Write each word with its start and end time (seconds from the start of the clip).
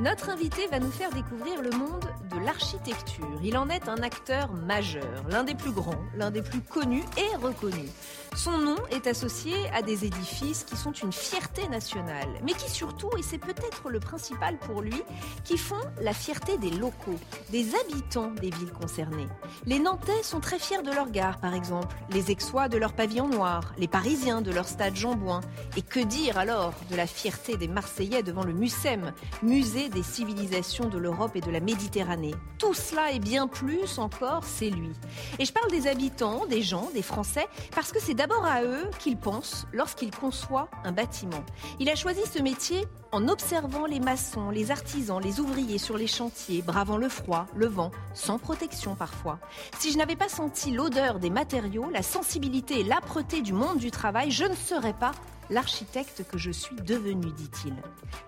Notre 0.00 0.30
invité 0.30 0.68
va 0.68 0.78
nous 0.78 0.92
faire 0.92 1.10
découvrir 1.10 1.60
le 1.60 1.70
monde 1.70 2.04
l'architecture. 2.38 3.26
Il 3.42 3.56
en 3.56 3.68
est 3.68 3.88
un 3.88 4.02
acteur 4.02 4.52
majeur, 4.52 5.24
l'un 5.28 5.44
des 5.44 5.54
plus 5.54 5.72
grands, 5.72 6.02
l'un 6.14 6.30
des 6.30 6.42
plus 6.42 6.60
connus 6.60 7.04
et 7.16 7.36
reconnus. 7.36 7.90
Son 8.36 8.58
nom 8.58 8.76
est 8.90 9.06
associé 9.06 9.54
à 9.74 9.82
des 9.82 10.04
édifices 10.04 10.64
qui 10.64 10.76
sont 10.76 10.92
une 10.92 11.12
fierté 11.12 11.66
nationale, 11.68 12.28
mais 12.42 12.52
qui 12.52 12.70
surtout, 12.70 13.10
et 13.18 13.22
c'est 13.22 13.38
peut-être 13.38 13.88
le 13.88 14.00
principal 14.00 14.58
pour 14.58 14.82
lui, 14.82 15.02
qui 15.44 15.58
font 15.58 15.76
la 16.00 16.12
fierté 16.12 16.58
des 16.58 16.70
locaux, 16.70 17.18
des 17.50 17.74
habitants 17.74 18.30
des 18.32 18.50
villes 18.50 18.72
concernées. 18.72 19.28
Les 19.64 19.78
Nantais 19.78 20.22
sont 20.22 20.40
très 20.40 20.58
fiers 20.58 20.82
de 20.82 20.92
leur 20.92 21.10
gare, 21.10 21.38
par 21.38 21.54
exemple, 21.54 21.96
les 22.10 22.30
Aixois 22.30 22.68
de 22.68 22.76
leur 22.76 22.92
pavillon 22.92 23.28
noir, 23.28 23.72
les 23.78 23.88
Parisiens 23.88 24.42
de 24.42 24.50
leur 24.50 24.68
stade 24.68 24.94
Jean-Bouin. 24.94 25.40
Et 25.76 25.82
que 25.82 26.00
dire 26.00 26.38
alors 26.38 26.74
de 26.90 26.96
la 26.96 27.06
fierté 27.06 27.56
des 27.56 27.68
Marseillais 27.68 28.22
devant 28.22 28.44
le 28.44 28.52
MUSEM, 28.52 29.12
musée 29.42 29.88
des 29.88 30.02
civilisations 30.02 30.88
de 30.88 30.98
l'Europe 30.98 31.34
et 31.34 31.40
de 31.40 31.50
la 31.50 31.60
Méditerranée? 31.60 32.27
Tout 32.58 32.74
cela 32.74 33.12
et 33.12 33.18
bien 33.18 33.46
plus 33.46 33.98
encore, 33.98 34.44
c'est 34.44 34.70
lui. 34.70 34.90
Et 35.38 35.44
je 35.44 35.52
parle 35.52 35.70
des 35.70 35.86
habitants, 35.86 36.46
des 36.46 36.62
gens, 36.62 36.88
des 36.92 37.02
Français, 37.02 37.46
parce 37.74 37.92
que 37.92 38.00
c'est 38.00 38.14
d'abord 38.14 38.44
à 38.44 38.62
eux 38.62 38.90
qu'il 38.98 39.16
pense 39.16 39.66
lorsqu'il 39.72 40.10
conçoit 40.10 40.68
un 40.84 40.92
bâtiment. 40.92 41.44
Il 41.78 41.88
a 41.88 41.94
choisi 41.94 42.22
ce 42.26 42.42
métier 42.42 42.86
en 43.12 43.28
observant 43.28 43.86
les 43.86 44.00
maçons, 44.00 44.50
les 44.50 44.70
artisans, 44.70 45.20
les 45.22 45.40
ouvriers 45.40 45.78
sur 45.78 45.96
les 45.96 46.06
chantiers, 46.06 46.62
bravant 46.62 46.96
le 46.96 47.08
froid, 47.08 47.46
le 47.54 47.66
vent, 47.66 47.90
sans 48.14 48.38
protection 48.38 48.94
parfois. 48.94 49.38
Si 49.78 49.92
je 49.92 49.98
n'avais 49.98 50.16
pas 50.16 50.28
senti 50.28 50.70
l'odeur 50.70 51.18
des 51.18 51.30
matériaux, 51.30 51.88
la 51.90 52.02
sensibilité 52.02 52.80
et 52.80 52.84
l'âpreté 52.84 53.40
du 53.40 53.52
monde 53.52 53.78
du 53.78 53.90
travail, 53.90 54.30
je 54.30 54.44
ne 54.44 54.54
serais 54.54 54.92
pas 54.92 55.12
l'architecte 55.50 56.24
que 56.30 56.38
je 56.38 56.50
suis 56.50 56.76
devenu, 56.76 57.30
dit-il. 57.32 57.74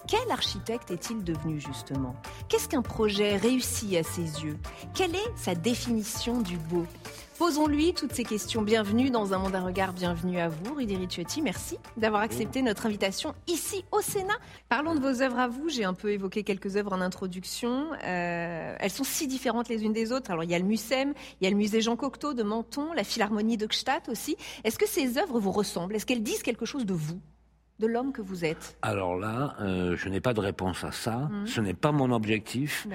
Quel 0.06 0.30
architecte 0.30 0.90
est-il 0.90 1.22
devenu 1.22 1.60
justement? 1.60 2.14
Qu'est-ce 2.48 2.68
qu'un 2.68 2.82
projet 2.82 3.36
réussi 3.36 3.96
à 3.96 4.02
ses 4.02 4.42
yeux? 4.42 4.58
Quelle 4.94 5.14
est 5.14 5.32
sa 5.36 5.54
définition 5.54 6.40
du 6.40 6.56
beau? 6.56 6.86
Posons-lui 7.40 7.94
toutes 7.94 8.12
ces 8.12 8.22
questions. 8.22 8.60
Bienvenue 8.60 9.08
dans 9.08 9.32
un 9.32 9.38
monde 9.38 9.54
à 9.54 9.62
regard. 9.62 9.94
Bienvenue 9.94 10.38
à 10.38 10.48
vous, 10.48 10.74
Rudy 10.74 10.94
Ricciotti. 10.94 11.40
Merci 11.40 11.78
d'avoir 11.96 12.20
accepté 12.20 12.60
notre 12.60 12.84
invitation 12.84 13.34
ici 13.46 13.82
au 13.92 14.02
Sénat. 14.02 14.36
Parlons 14.68 14.94
de 14.94 15.00
vos 15.00 15.22
œuvres 15.22 15.38
à 15.38 15.48
vous. 15.48 15.70
J'ai 15.70 15.84
un 15.84 15.94
peu 15.94 16.12
évoqué 16.12 16.42
quelques 16.42 16.76
œuvres 16.76 16.92
en 16.92 17.00
introduction. 17.00 17.92
Euh, 18.04 18.76
elles 18.78 18.90
sont 18.90 19.04
si 19.04 19.26
différentes 19.26 19.70
les 19.70 19.84
unes 19.84 19.94
des 19.94 20.12
autres. 20.12 20.30
Alors 20.30 20.44
il 20.44 20.50
y 20.50 20.54
a 20.54 20.58
le 20.58 20.66
Mucem, 20.66 21.14
il 21.40 21.44
y 21.44 21.46
a 21.46 21.50
le 21.50 21.56
musée 21.56 21.80
Jean 21.80 21.96
Cocteau 21.96 22.34
de 22.34 22.42
Menton, 22.42 22.92
la 22.92 23.04
Philharmonie 23.04 23.56
de 23.56 23.66
Gstaad 23.66 24.02
aussi. 24.10 24.36
Est-ce 24.62 24.78
que 24.78 24.86
ces 24.86 25.16
œuvres 25.16 25.40
vous 25.40 25.50
ressemblent? 25.50 25.96
Est-ce 25.96 26.04
qu'elles 26.04 26.22
disent 26.22 26.42
quelque 26.42 26.66
chose 26.66 26.84
de 26.84 26.92
vous 26.92 27.22
de 27.78 27.86
l'homme 27.86 28.12
que 28.12 28.20
vous 28.20 28.44
êtes? 28.44 28.76
Alors 28.82 29.16
là, 29.16 29.54
euh, 29.62 29.96
je 29.96 30.10
n'ai 30.10 30.20
pas 30.20 30.34
de 30.34 30.40
réponse 30.40 30.84
à 30.84 30.92
ça. 30.92 31.30
Mhm. 31.30 31.46
Ce 31.46 31.62
n'est 31.62 31.72
pas 31.72 31.90
mon 31.90 32.12
objectif. 32.12 32.86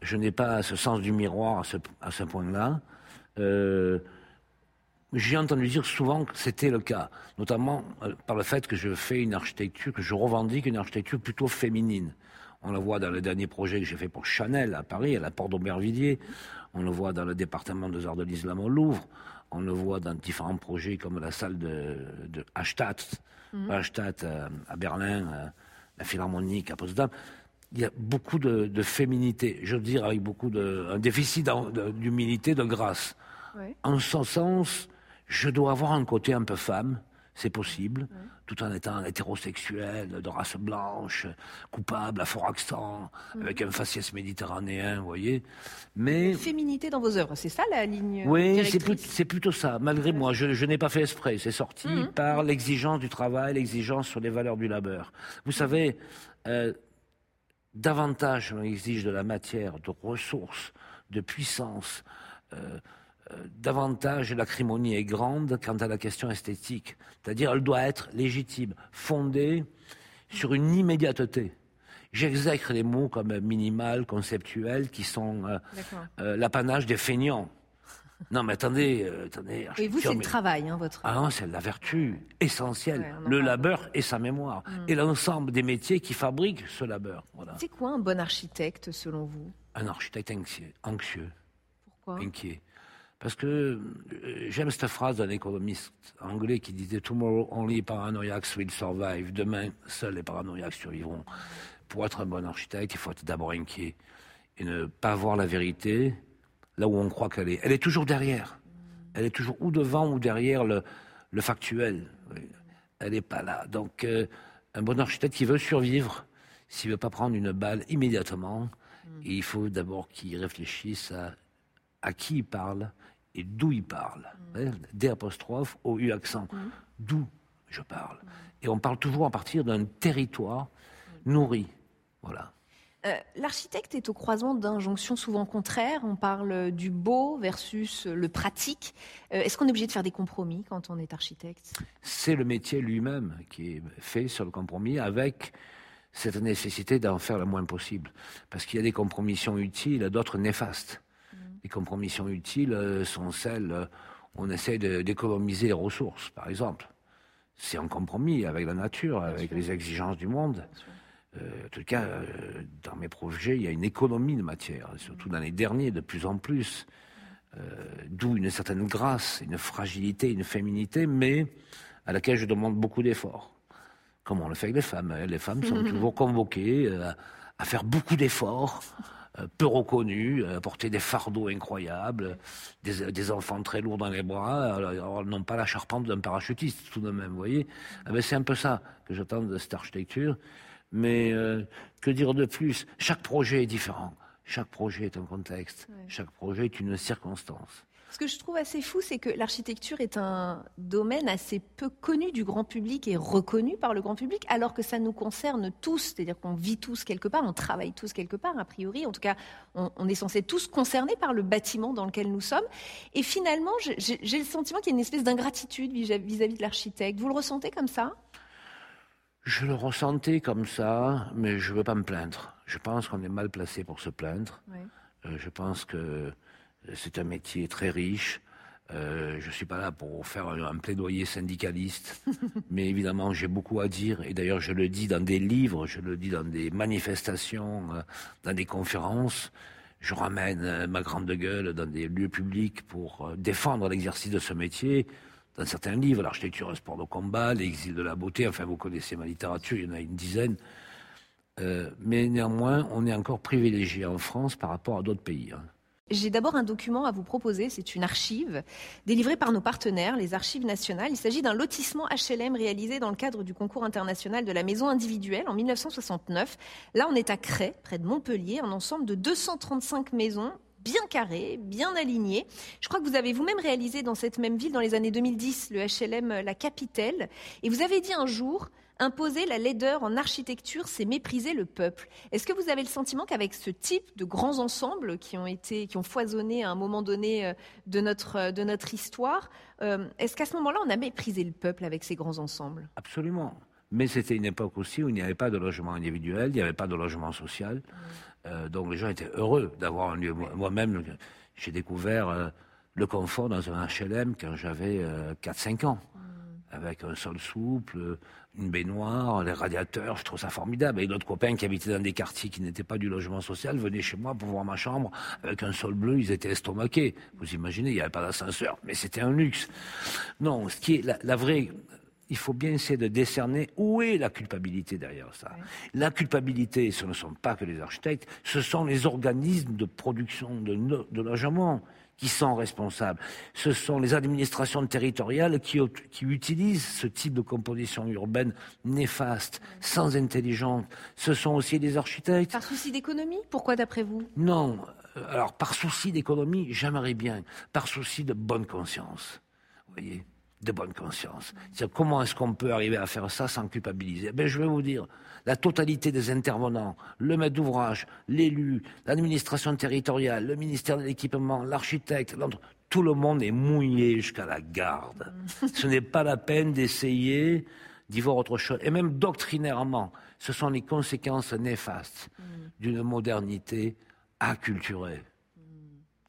Je 0.00 0.16
n'ai 0.16 0.32
pas 0.32 0.64
ce 0.64 0.74
sens 0.74 1.00
du 1.00 1.12
miroir 1.12 1.60
à 1.60 1.62
ce, 1.62 1.76
à 2.00 2.10
ce 2.10 2.24
point-là. 2.24 2.80
Euh, 3.38 3.98
J'ai 5.12 5.36
entendu 5.36 5.68
dire 5.68 5.84
souvent 5.84 6.24
que 6.24 6.36
c'était 6.36 6.70
le 6.70 6.80
cas, 6.80 7.10
notamment 7.38 7.84
euh, 8.02 8.14
par 8.26 8.34
le 8.36 8.42
fait 8.42 8.66
que 8.66 8.76
je 8.76 8.94
fais 8.94 9.22
une 9.22 9.34
architecture, 9.34 9.92
que 9.92 10.02
je 10.02 10.14
revendique 10.14 10.66
une 10.66 10.76
architecture 10.76 11.20
plutôt 11.20 11.48
féminine. 11.48 12.14
On 12.62 12.72
le 12.72 12.78
voit 12.78 12.98
dans 12.98 13.10
le 13.10 13.20
dernier 13.20 13.46
projet 13.46 13.80
que 13.80 13.86
j'ai 13.86 13.96
fait 13.96 14.08
pour 14.08 14.24
Chanel 14.24 14.74
à 14.74 14.82
Paris, 14.82 15.16
à 15.16 15.20
la 15.20 15.30
Porte 15.30 15.50
d'Aubervilliers. 15.50 16.18
On 16.74 16.82
le 16.82 16.90
voit 16.90 17.12
dans 17.12 17.24
le 17.24 17.34
département 17.34 17.88
des 17.88 18.06
arts 18.06 18.16
de 18.16 18.24
l'islam 18.24 18.60
au 18.60 18.68
Louvre. 18.68 19.06
On 19.50 19.60
le 19.60 19.72
voit 19.72 20.00
dans 20.00 20.14
différents 20.14 20.56
projets 20.56 20.96
comme 20.96 21.18
la 21.18 21.30
salle 21.30 21.58
de, 21.58 21.96
de 22.28 22.44
Hallstatt, 22.54 23.20
Hallstatt, 23.68 24.24
euh, 24.24 24.48
à 24.68 24.76
Berlin, 24.76 25.26
euh, 25.32 25.46
la 25.98 26.04
Philharmonique 26.04 26.70
à 26.70 26.76
Potsdam. 26.76 27.10
Il 27.74 27.80
y 27.80 27.84
a 27.84 27.90
beaucoup 27.96 28.38
de, 28.38 28.66
de 28.66 28.82
féminité, 28.82 29.60
je 29.62 29.76
veux 29.76 29.82
dire 29.82 30.04
avec 30.04 30.20
beaucoup 30.20 30.50
de 30.50 30.88
un 30.90 30.98
déficit 30.98 31.48
d'humilité, 31.94 32.54
de 32.54 32.64
grâce. 32.64 33.16
Ouais. 33.56 33.74
En 33.82 33.98
ce 33.98 34.22
sens, 34.24 34.88
je 35.26 35.48
dois 35.50 35.70
avoir 35.72 35.92
un 35.92 36.04
côté 36.04 36.34
un 36.34 36.42
peu 36.44 36.56
femme, 36.56 37.00
c'est 37.34 37.48
possible, 37.50 38.08
tout 38.44 38.62
en 38.62 38.70
étant 38.74 39.02
hétérosexuel, 39.04 40.20
de 40.20 40.28
race 40.28 40.56
blanche, 40.58 41.26
coupable, 41.70 42.20
à 42.20 42.26
fort 42.26 42.46
accent, 42.46 43.10
avec 43.40 43.62
un 43.62 43.70
faciès 43.70 44.12
méditerranéen, 44.12 44.98
vous 45.00 45.06
voyez. 45.06 45.42
Mais 45.96 46.34
Féminité 46.34 46.90
dans 46.90 47.00
vos 47.00 47.16
œuvres, 47.16 47.34
c'est 47.34 47.48
ça 47.48 47.62
la 47.70 47.86
ligne 47.86 48.24
oui, 48.26 48.62
c'est 48.98 49.24
plutôt 49.24 49.52
ça. 49.52 49.78
Malgré 49.80 50.12
moi, 50.12 50.34
je, 50.34 50.52
je 50.52 50.66
n'ai 50.66 50.76
pas 50.76 50.90
fait 50.90 51.02
esprit. 51.02 51.38
C'est 51.38 51.52
sorti 51.52 51.88
Mhm. 51.88 52.08
par 52.08 52.42
l'exigence 52.42 53.00
du 53.00 53.08
travail, 53.08 53.54
l'exigence 53.54 54.08
sur 54.08 54.20
les 54.20 54.28
valeurs 54.30 54.58
du 54.58 54.68
labeur. 54.68 55.10
Vous 55.46 55.52
savez, 55.52 55.96
euh, 56.46 56.72
davantage 57.74 58.52
on 58.56 58.62
exige 58.62 59.04
de 59.04 59.10
la 59.10 59.22
matière, 59.22 59.78
de 59.78 59.92
ressources, 60.02 60.72
de 61.10 61.20
puissance. 61.20 62.04
euh, 62.52 62.78
euh, 63.30 63.36
davantage 63.56 64.34
l'acrimonie 64.34 64.96
est 64.96 65.04
grande 65.04 65.58
quant 65.64 65.76
à 65.76 65.86
la 65.86 65.96
question 65.96 66.30
esthétique. 66.30 66.96
C'est-à-dire, 67.22 67.52
elle 67.52 67.60
doit 67.60 67.82
être 67.82 68.08
légitime, 68.12 68.74
fondée 68.90 69.64
sur 70.28 70.54
une 70.54 70.74
immédiateté. 70.74 71.52
J'exècre 72.12 72.72
les 72.72 72.82
mots 72.82 73.08
comme 73.08 73.38
minimal, 73.38 74.06
conceptuel, 74.06 74.90
qui 74.90 75.04
sont 75.04 75.44
euh, 76.18 76.36
l'apanage 76.36 76.84
des 76.86 76.96
feignants. 76.96 77.48
Non, 78.30 78.42
mais 78.42 78.54
attendez, 78.54 79.04
euh, 79.04 79.26
attendez. 79.26 79.68
Et 79.78 79.88
vous, 79.88 80.00
c'est 80.00 80.14
le 80.14 80.20
travail, 80.20 80.68
hein, 80.68 80.76
votre. 80.76 81.00
Ah 81.04 81.14
non, 81.14 81.30
c'est 81.30 81.46
la 81.46 81.60
vertu 81.60 82.20
essentielle, 82.40 83.00
Ouais, 83.00 83.30
le 83.30 83.40
labeur 83.40 83.88
et 83.94 84.02
sa 84.02 84.18
mémoire, 84.18 84.62
et 84.88 84.94
l'ensemble 84.94 85.52
des 85.52 85.62
métiers 85.62 86.00
qui 86.00 86.14
fabriquent 86.14 86.64
ce 86.68 86.84
labeur. 86.84 87.24
Voilà. 87.34 87.54
C'est 87.58 87.68
quoi 87.68 87.90
un 87.90 87.98
bon 87.98 88.20
architecte 88.20 88.92
selon 88.92 89.24
vous? 89.24 89.52
Un 89.74 89.86
architecte 89.86 90.30
anxieux, 90.30 90.72
anxieux, 90.82 91.30
Pourquoi? 91.84 92.24
Inquiet. 92.24 92.60
Parce 93.18 93.36
que 93.36 93.46
euh, 93.46 94.46
j'aime 94.48 94.70
cette 94.72 94.88
phrase 94.88 95.18
d'un 95.18 95.28
économiste 95.28 95.92
anglais 96.20 96.58
qui 96.58 96.72
disait 96.72 97.00
Tomorrow 97.00 97.48
only 97.52 97.80
paranoiacs 97.80 98.56
will 98.56 98.70
survive. 98.70 99.32
Demain, 99.32 99.68
seuls 99.86 100.14
les 100.14 100.24
paranoïaques 100.24 100.72
survivront. 100.74 101.24
Pour 101.88 102.04
être 102.04 102.20
un 102.20 102.26
bon 102.26 102.44
architecte, 102.44 102.94
il 102.94 102.98
faut 102.98 103.12
être 103.12 103.24
d'abord 103.24 103.52
inquiet 103.52 103.94
et 104.58 104.64
ne 104.64 104.86
pas 104.86 105.14
voir 105.14 105.36
la 105.36 105.46
vérité 105.46 106.14
là 106.78 106.88
où 106.88 106.96
on 106.96 107.08
croit 107.08 107.28
qu'elle 107.28 107.48
est. 107.48 107.60
Elle 107.62 107.72
est 107.72 107.82
toujours 107.82 108.06
derrière. 108.06 108.58
Elle 109.14 109.24
est 109.24 109.30
toujours 109.30 109.56
ou 109.60 109.70
devant 109.70 110.10
ou 110.10 110.18
derrière 110.18 110.64
le, 110.64 110.82
le 111.30 111.40
factuel. 111.40 112.08
Elle 112.98 113.12
n'est 113.12 113.20
pas 113.20 113.42
là. 113.42 113.66
Donc, 113.66 114.04
euh, 114.04 114.26
un 114.74 114.82
bon 114.82 114.98
architecte 115.00 115.34
qui 115.34 115.44
veut 115.44 115.58
survivre, 115.58 116.24
s'il 116.68 116.90
ne 116.90 116.94
veut 116.94 116.98
pas 116.98 117.10
prendre 117.10 117.34
une 117.34 117.52
balle 117.52 117.84
immédiatement, 117.88 118.70
il 119.24 119.42
faut 119.42 119.68
d'abord 119.68 120.08
qu'il 120.08 120.36
réfléchisse 120.36 121.12
à, 121.12 121.34
à 122.00 122.12
qui 122.12 122.38
il 122.38 122.44
parle 122.44 122.90
et 123.34 123.44
d'où 123.44 123.72
il 123.72 123.84
parle. 123.84 124.26
Hein, 124.54 124.72
D 124.92 125.08
apostrophe, 125.08 125.76
OU 125.84 126.12
accent. 126.12 126.48
D'où 126.98 127.26
je 127.68 127.82
parle. 127.82 128.18
Et 128.62 128.68
on 128.68 128.78
parle 128.78 128.98
toujours 128.98 129.26
à 129.26 129.30
partir 129.30 129.64
d'un 129.64 129.84
territoire 129.84 130.68
nourri. 131.24 131.66
Voilà. 132.22 132.52
Euh, 133.04 133.14
L'architecte 133.36 133.94
est 133.94 134.08
au 134.08 134.12
croisement 134.12 134.54
d'injonctions 134.54 135.16
souvent 135.16 135.44
contraires. 135.44 136.00
On 136.04 136.14
parle 136.14 136.70
du 136.70 136.90
beau 136.90 137.36
versus 137.38 138.06
le 138.06 138.28
pratique. 138.28 138.94
Euh, 139.32 139.42
Est-ce 139.42 139.58
qu'on 139.58 139.66
est 139.66 139.70
obligé 139.70 139.86
de 139.88 139.92
faire 139.92 140.04
des 140.04 140.12
compromis 140.12 140.64
quand 140.68 140.88
on 140.88 140.98
est 140.98 141.12
architecte? 141.12 141.72
C'est 142.00 142.36
le 142.36 142.44
métier 142.44 142.80
lui-même 142.80 143.36
qui 143.50 143.72
est 143.72 143.82
fait 143.98 144.28
sur 144.28 144.44
le 144.44 144.50
compromis 144.52 144.98
avec 145.00 145.52
cette 146.12 146.36
nécessité 146.36 147.00
d'en 147.00 147.18
faire 147.18 147.38
le 147.38 147.44
moins 147.44 147.64
possible. 147.64 148.12
Parce 148.50 148.66
qu'il 148.66 148.76
y 148.76 148.80
a 148.80 148.84
des 148.84 148.92
compromissions 148.92 149.58
utiles, 149.58 150.08
d'autres 150.10 150.38
néfastes. 150.38 151.02
Les 151.64 151.70
compromissions 151.70 152.28
utiles 152.28 152.72
euh, 152.72 153.04
sont 153.04 153.32
celles 153.32 153.88
où 154.34 154.42
on 154.44 154.50
essaie 154.50 154.78
d'économiser 154.78 155.68
les 155.68 155.72
ressources, 155.72 156.30
par 156.30 156.48
exemple. 156.48 156.88
C'est 157.56 157.78
un 157.78 157.88
compromis 157.88 158.46
avec 158.46 158.66
la 158.66 158.74
nature, 158.74 159.22
avec 159.22 159.50
les 159.50 159.70
exigences 159.70 160.16
du 160.16 160.26
monde. 160.26 160.66
En 161.36 161.68
tout 161.70 161.84
cas, 161.84 162.02
euh, 162.02 162.24
dans 162.82 162.96
mes 162.96 163.08
projets, 163.08 163.56
il 163.56 163.62
y 163.62 163.66
a 163.66 163.70
une 163.70 163.84
économie 163.84 164.36
de 164.36 164.42
matière, 164.42 164.88
surtout 164.98 165.28
dans 165.28 165.38
les 165.38 165.50
derniers, 165.50 165.90
de 165.90 166.00
plus 166.00 166.26
en 166.26 166.36
plus. 166.38 166.86
Euh, 167.56 167.60
D'où 168.08 168.36
une 168.36 168.50
certaine 168.50 168.86
grâce, 168.86 169.42
une 169.44 169.58
fragilité, 169.58 170.30
une 170.32 170.44
féminité, 170.44 171.06
mais 171.06 171.46
à 172.06 172.12
laquelle 172.12 172.36
je 172.36 172.46
demande 172.46 172.76
beaucoup 172.76 173.02
d'efforts. 173.02 173.54
Comme 174.24 174.40
on 174.40 174.48
le 174.48 174.54
fait 174.54 174.66
avec 174.66 174.76
les 174.76 174.82
femmes. 174.82 175.10
hein. 175.12 175.26
Les 175.26 175.38
femmes 175.38 175.62
sont 175.64 175.82
toujours 175.88 176.14
convoquées 176.14 176.86
euh, 176.88 177.10
à 177.58 177.64
faire 177.64 177.84
beaucoup 177.84 178.16
d'efforts, 178.16 178.82
euh, 179.38 179.46
peu 179.58 179.66
reconnus, 179.66 180.44
à 180.46 180.60
porter 180.60 180.90
des 180.90 180.98
fardeaux 181.00 181.48
incroyables, 181.48 182.36
des, 182.82 183.10
des 183.12 183.30
enfants 183.30 183.62
très 183.62 183.80
lourds 183.80 183.98
dans 183.98 184.10
les 184.10 184.22
bras, 184.22 184.74
alors, 184.74 185.24
n'ont 185.24 185.42
pas 185.44 185.56
la 185.56 185.66
charpente 185.66 186.04
d'un 186.06 186.20
parachutiste 186.20 186.90
tout 186.92 187.00
de 187.00 187.10
même, 187.10 187.30
vous 187.30 187.36
voyez. 187.36 187.66
Ah 188.06 188.12
ben, 188.12 188.20
c'est 188.22 188.36
un 188.36 188.42
peu 188.42 188.54
ça 188.54 188.82
que 189.06 189.14
j'attends 189.14 189.42
de 189.42 189.56
cette 189.58 189.74
architecture. 189.74 190.36
Mais 190.92 191.32
euh, 191.32 191.62
que 192.00 192.10
dire 192.10 192.34
de 192.34 192.44
plus? 192.44 192.86
Chaque 192.98 193.22
projet 193.22 193.62
est 193.62 193.66
différent. 193.66 194.14
Chaque 194.44 194.68
projet 194.68 195.06
est 195.06 195.16
un 195.16 195.22
contexte. 195.24 195.88
Chaque 196.08 196.30
projet 196.30 196.66
est 196.66 196.80
une 196.80 196.96
circonstance. 196.96 197.84
Ce 198.10 198.18
que 198.18 198.26
je 198.26 198.38
trouve 198.38 198.56
assez 198.56 198.82
fou, 198.82 199.00
c'est 199.00 199.18
que 199.18 199.30
l'architecture 199.30 200.02
est 200.02 200.18
un 200.18 200.62
domaine 200.76 201.30
assez 201.30 201.60
peu 201.60 201.88
connu 201.88 202.30
du 202.30 202.44
grand 202.44 202.62
public 202.62 203.08
et 203.08 203.16
reconnu 203.16 203.78
par 203.78 203.94
le 203.94 204.02
grand 204.02 204.14
public, 204.16 204.44
alors 204.48 204.74
que 204.74 204.82
ça 204.82 204.98
nous 204.98 205.12
concerne 205.14 205.72
tous, 205.80 206.12
c'est-à-dire 206.14 206.38
qu'on 206.38 206.52
vit 206.52 206.76
tous 206.76 207.04
quelque 207.04 207.26
part, 207.28 207.42
on 207.42 207.54
travaille 207.54 207.94
tous 207.94 208.12
quelque 208.12 208.36
part, 208.36 208.58
a 208.58 208.66
priori. 208.66 209.06
En 209.06 209.12
tout 209.12 209.20
cas, 209.22 209.34
on, 209.74 209.90
on 209.96 210.08
est 210.08 210.14
censé 210.14 210.42
tous 210.42 210.66
concernés 210.66 211.16
par 211.16 211.32
le 211.32 211.40
bâtiment 211.40 211.94
dans 211.94 212.04
lequel 212.04 212.30
nous 212.30 212.42
sommes. 212.42 212.66
Et 213.14 213.22
finalement, 213.22 213.72
j'ai- 213.80 214.18
le 214.20 214.44
sentiment 214.44 214.80
qu'il 214.80 214.90
y 214.90 214.92
a 214.92 214.96
une 214.96 215.00
espèce 215.00 215.24
d'ingratitude 215.24 215.90
vis- 215.92 216.18
vis-à-vis 216.18 216.56
de 216.56 216.60
l'architecte. 216.62 217.18
Vous 217.18 217.28
le 217.28 217.34
ressentez 217.34 217.70
comme 217.70 217.88
ça? 217.88 218.12
Je 219.44 219.66
le 219.66 219.74
ressentais 219.74 220.40
comme 220.40 220.66
ça, 220.66 221.30
mais 221.34 221.58
je 221.58 221.72
ne 221.72 221.78
veux 221.78 221.84
pas 221.84 221.96
me 221.96 222.04
plaindre. 222.04 222.54
Je 222.64 222.78
pense 222.78 223.08
qu'on 223.08 223.22
est 223.22 223.28
mal 223.28 223.50
placé 223.50 223.82
pour 223.82 223.98
se 223.98 224.08
plaindre. 224.08 224.62
Euh, 225.26 225.36
je 225.36 225.50
pense 225.50 225.84
que 225.84 226.32
c'est 226.94 227.18
un 227.18 227.24
métier 227.24 227.66
très 227.66 227.90
riche. 227.90 228.40
Euh, 228.92 229.38
je 229.40 229.48
ne 229.48 229.52
suis 229.52 229.66
pas 229.66 229.78
là 229.78 229.90
pour 229.90 230.26
faire 230.26 230.48
un, 230.48 230.62
un 230.62 230.76
plaidoyer 230.76 231.24
syndicaliste, 231.24 232.24
mais 232.70 232.88
évidemment 232.88 233.32
j'ai 233.32 233.48
beaucoup 233.48 233.80
à 233.80 233.88
dire. 233.88 234.22
Et 234.22 234.32
d'ailleurs 234.32 234.60
je 234.60 234.72
le 234.72 234.88
dis 234.88 235.08
dans 235.08 235.24
des 235.24 235.40
livres, 235.40 235.86
je 235.86 236.00
le 236.00 236.16
dis 236.16 236.30
dans 236.30 236.44
des 236.44 236.70
manifestations, 236.70 237.94
euh, 237.94 238.02
dans 238.44 238.54
des 238.54 238.66
conférences. 238.66 239.50
Je 239.98 240.14
ramène 240.14 240.86
ma 240.86 241.02
grande 241.02 241.30
gueule 241.30 241.74
dans 241.74 241.86
des 241.86 242.08
lieux 242.08 242.28
publics 242.28 242.82
pour 242.82 243.32
défendre 243.36 243.88
l'exercice 243.88 244.32
de 244.32 244.40
ce 244.40 244.52
métier. 244.52 245.06
Dans 245.56 245.66
certains 245.66 245.96
livres, 245.96 246.22
l'architecture, 246.22 246.70
un 246.70 246.74
sport 246.74 246.96
de 246.96 247.04
combat, 247.04 247.52
l'exil 247.54 247.94
de 247.94 248.02
la 248.02 248.14
beauté, 248.14 248.48
enfin 248.48 248.64
vous 248.64 248.76
connaissez 248.76 249.16
ma 249.16 249.26
littérature, 249.26 249.76
il 249.76 249.84
y 249.84 249.88
en 249.88 249.94
a 249.94 250.00
une 250.00 250.16
dizaine. 250.16 250.56
Euh, 251.60 251.90
mais 252.00 252.28
néanmoins, 252.28 252.88
on 252.92 253.06
est 253.06 253.12
encore 253.12 253.38
privilégié 253.38 254.06
en 254.06 254.16
France 254.16 254.56
par 254.56 254.70
rapport 254.70 254.98
à 254.98 255.02
d'autres 255.02 255.22
pays. 255.22 255.52
hein. 255.52 255.62
J'ai 256.10 256.28
d'abord 256.30 256.56
un 256.56 256.62
document 256.62 257.06
à 257.06 257.10
vous 257.10 257.22
proposer, 257.22 257.70
c'est 257.70 257.94
une 257.94 258.04
archive 258.04 258.62
délivrée 259.06 259.36
par 259.36 259.50
nos 259.50 259.62
partenaires, 259.62 260.16
les 260.16 260.34
archives 260.34 260.66
nationales. 260.66 261.10
Il 261.10 261.16
s'agit 261.16 261.40
d'un 261.40 261.54
lotissement 261.54 262.06
HLM 262.08 262.54
réalisé 262.54 263.00
dans 263.00 263.08
le 263.08 263.16
cadre 263.16 263.42
du 263.42 263.54
concours 263.54 263.84
international 263.84 264.44
de 264.44 264.52
la 264.52 264.62
maison 264.62 264.88
individuelle 264.88 265.44
en 265.46 265.54
1969. 265.54 266.58
Là, 266.94 267.06
on 267.10 267.14
est 267.14 267.30
à 267.30 267.38
Cray, 267.38 267.72
près 267.82 267.98
de 267.98 268.06
Montpellier, 268.06 268.60
un 268.60 268.72
ensemble 268.72 269.06
de 269.06 269.14
235 269.14 270.12
maisons 270.12 270.52
bien 270.84 271.06
carrées, 271.08 271.58
bien 271.60 271.94
alignées. 271.96 272.46
Je 272.80 272.88
crois 272.88 273.00
que 273.00 273.08
vous 273.08 273.16
avez 273.16 273.32
vous-même 273.32 273.58
réalisé 273.58 274.02
dans 274.02 274.14
cette 274.14 274.38
même 274.38 274.56
ville, 274.56 274.72
dans 274.72 274.80
les 274.80 274.94
années 274.94 275.10
2010, 275.10 275.70
le 275.70 275.86
HLM 275.86 276.44
La 276.44 276.54
Capitelle. 276.54 277.28
Et 277.62 277.68
vous 277.68 277.82
avez 277.82 278.00
dit 278.00 278.12
un 278.12 278.26
jour, 278.26 278.68
imposer 279.02 279.46
la 279.46 279.58
laideur 279.58 280.02
en 280.02 280.16
architecture, 280.16 280.86
c'est 280.86 281.04
mépriser 281.04 281.54
le 281.54 281.64
peuple. 281.64 282.08
Est-ce 282.30 282.46
que 282.46 282.52
vous 282.52 282.70
avez 282.70 282.82
le 282.82 282.88
sentiment 282.88 283.24
qu'avec 283.24 283.54
ce 283.54 283.70
type 283.70 284.04
de 284.16 284.24
grands 284.24 284.58
ensembles 284.58 285.18
qui 285.18 285.36
ont 285.36 285.46
été, 285.46 285.86
qui 285.86 285.96
ont 285.96 286.02
foisonné 286.02 286.64
à 286.64 286.70
un 286.70 286.74
moment 286.74 287.02
donné 287.02 287.46
euh, 287.46 287.52
de 287.86 288.00
notre, 288.00 288.36
euh, 288.36 288.52
de 288.52 288.62
notre 288.62 288.94
histoire, 288.94 289.50
euh, 289.82 290.06
est-ce 290.18 290.36
qu'à 290.36 290.46
ce 290.46 290.54
moment-là, 290.54 290.78
on 290.86 290.90
a 290.90 290.96
méprisé 290.96 291.42
le 291.44 291.52
peuple 291.52 291.84
avec 291.84 292.04
ces 292.04 292.14
grands 292.14 292.38
ensembles? 292.38 292.88
Absolument. 292.96 293.54
Mais 293.90 294.06
c'était 294.06 294.36
une 294.36 294.46
époque 294.46 294.78
aussi 294.78 295.02
où 295.02 295.08
il 295.10 295.14
n'y 295.14 295.20
avait 295.20 295.34
pas 295.34 295.50
de 295.50 295.58
logement 295.58 295.92
individuel, 295.92 296.50
il 296.50 296.54
n'y 296.54 296.62
avait 296.62 296.72
pas 296.72 296.86
de 296.86 296.94
logement 296.94 297.30
social. 297.30 297.82
Euh, 298.46 298.68
donc 298.68 298.90
les 298.90 298.96
gens 298.96 299.08
étaient 299.08 299.30
heureux 299.34 299.72
d'avoir 299.80 300.10
un 300.10 300.16
lieu. 300.16 300.32
Moi- 300.32 300.50
Moi-même, 300.54 301.02
j'ai 301.54 301.70
découvert 301.72 302.28
euh, 302.28 302.48
le 302.94 303.06
confort 303.06 303.48
dans 303.48 303.70
un 303.70 303.86
HLM 303.86 304.34
quand 304.40 304.56
j'avais 304.56 304.98
euh, 305.02 305.34
4-5 305.42 305.84
ans. 305.86 305.98
Avec 306.74 307.04
un 307.04 307.14
sol 307.14 307.38
souple, 307.38 308.16
une 308.58 308.70
baignoire, 308.70 309.44
les 309.44 309.52
radiateurs, 309.52 310.16
je 310.16 310.24
trouve 310.24 310.38
ça 310.38 310.48
formidable. 310.48 311.02
Et 311.02 311.06
d'autres 311.06 311.26
copains 311.26 311.54
qui 311.54 311.66
habitaient 311.66 311.90
dans 311.92 312.00
des 312.02 312.14
quartiers 312.14 312.48
qui 312.48 312.62
n'étaient 312.62 312.82
pas 312.82 312.96
du 312.96 313.10
logement 313.10 313.42
social 313.42 313.76
venaient 313.76 314.00
chez 314.00 314.16
moi 314.16 314.34
pour 314.34 314.48
voir 314.48 314.64
ma 314.64 314.76
chambre 314.76 315.10
avec 315.42 315.62
un 315.62 315.72
sol 315.72 315.92
bleu, 315.92 316.18
ils 316.18 316.30
étaient 316.32 316.50
estomaqués. 316.50 317.14
Vous 317.36 317.52
imaginez, 317.54 317.90
il 317.90 317.94
n'y 317.96 318.00
avait 318.00 318.08
pas 318.08 318.22
d'ascenseur, 318.22 318.78
mais 318.84 318.94
c'était 318.94 319.20
un 319.20 319.32
luxe. 319.32 319.68
Non, 320.40 320.66
ce 320.70 320.80
qui 320.80 320.94
est 320.94 321.02
la, 321.02 321.18
la 321.22 321.36
vraie 321.36 321.68
il 322.32 322.38
faut 322.38 322.54
bien 322.54 322.70
essayer 322.72 322.96
de 322.96 323.08
décerner 323.08 323.68
où 323.76 324.00
est 324.00 324.16
la 324.16 324.30
culpabilité 324.30 324.96
derrière 324.96 325.34
ça. 325.34 325.50
La 325.92 326.10
culpabilité, 326.10 326.90
ce 326.90 327.04
ne 327.04 327.12
sont 327.12 327.34
pas 327.34 327.54
que 327.56 327.66
les 327.66 327.78
architectes, 327.80 328.26
ce 328.42 328.62
sont 328.62 328.84
les 328.86 329.04
organismes 329.04 329.76
de 329.76 329.84
production 329.84 330.50
de, 330.58 330.74
no- 330.74 331.06
de 331.10 331.20
logements 331.20 331.82
qui 332.16 332.28
sont 332.28 332.54
responsables. 332.54 333.20
Ce 333.52 333.72
sont 333.72 333.98
les 333.98 334.14
administrations 334.14 334.86
territoriales 334.86 335.60
qui 335.60 336.24
utilisent 336.24 336.86
ce 336.86 337.06
type 337.06 337.34
de 337.34 337.42
composition 337.42 338.06
urbaine 338.08 338.54
néfaste, 338.86 339.60
sans 339.80 340.16
intelligence. 340.16 340.84
Ce 341.16 341.34
sont 341.34 341.54
aussi 341.54 341.78
les 341.78 341.98
architectes. 341.98 342.52
Par 342.52 342.62
souci 342.62 342.92
d'économie 342.92 343.40
Pourquoi 343.50 343.76
d'après 343.76 344.04
vous? 344.04 344.22
Non. 344.38 344.78
Euh, 345.18 345.24
Alors, 345.28 345.52
par 345.52 345.74
souci 345.74 346.12
d'économie, 346.12 346.68
j'aimerais 346.70 347.12
bien. 347.14 347.42
Par 347.74 347.86
souci 347.88 348.24
de 348.24 348.32
bonne 348.32 348.64
conscience. 348.66 349.42
Vous 349.88 349.94
voyez? 349.94 350.24
De 350.62 350.72
bonne 350.72 350.92
conscience. 350.92 351.54
Comment 351.92 352.22
est-ce 352.22 352.34
qu'on 352.34 352.54
peut 352.54 352.72
arriver 352.72 352.96
à 352.96 353.06
faire 353.06 353.30
ça 353.30 353.48
sans 353.48 353.66
culpabiliser? 353.66 354.30
Ben, 354.32 354.46
Je 354.46 354.60
vais 354.60 354.66
vous 354.66 354.82
dire, 354.82 355.06
la 355.44 355.56
totalité 355.56 356.12
des 356.12 356.30
intervenants, 356.30 356.96
le 357.18 357.36
maître 357.36 357.56
d'ouvrage, 357.56 358.06
l'élu, 358.28 358.82
l'administration 359.06 359.74
territoriale, 359.74 360.46
le 360.46 360.54
ministère 360.54 360.98
de 360.98 361.02
l'équipement, 361.02 361.64
l'architecte, 361.64 362.36
tout 362.88 363.02
le 363.02 363.14
monde 363.14 363.42
est 363.42 363.50
mouillé 363.50 364.20
jusqu'à 364.20 364.46
la 364.46 364.60
garde. 364.60 365.32
Ce 365.74 365.86
n'est 365.86 366.00
pas 366.00 366.22
la 366.22 366.36
peine 366.36 366.72
d'essayer 366.72 367.66
d'y 368.08 368.20
voir 368.20 368.36
autre 368.36 368.58
chose. 368.58 368.78
Et 368.82 368.90
même 368.90 369.18
doctrinairement, 369.18 370.12
ce 370.38 370.52
sont 370.52 370.68
les 370.68 370.82
conséquences 370.82 371.54
néfastes 371.54 372.28
d'une 372.78 373.02
modernité 373.02 373.96
acculturée. 374.38 375.22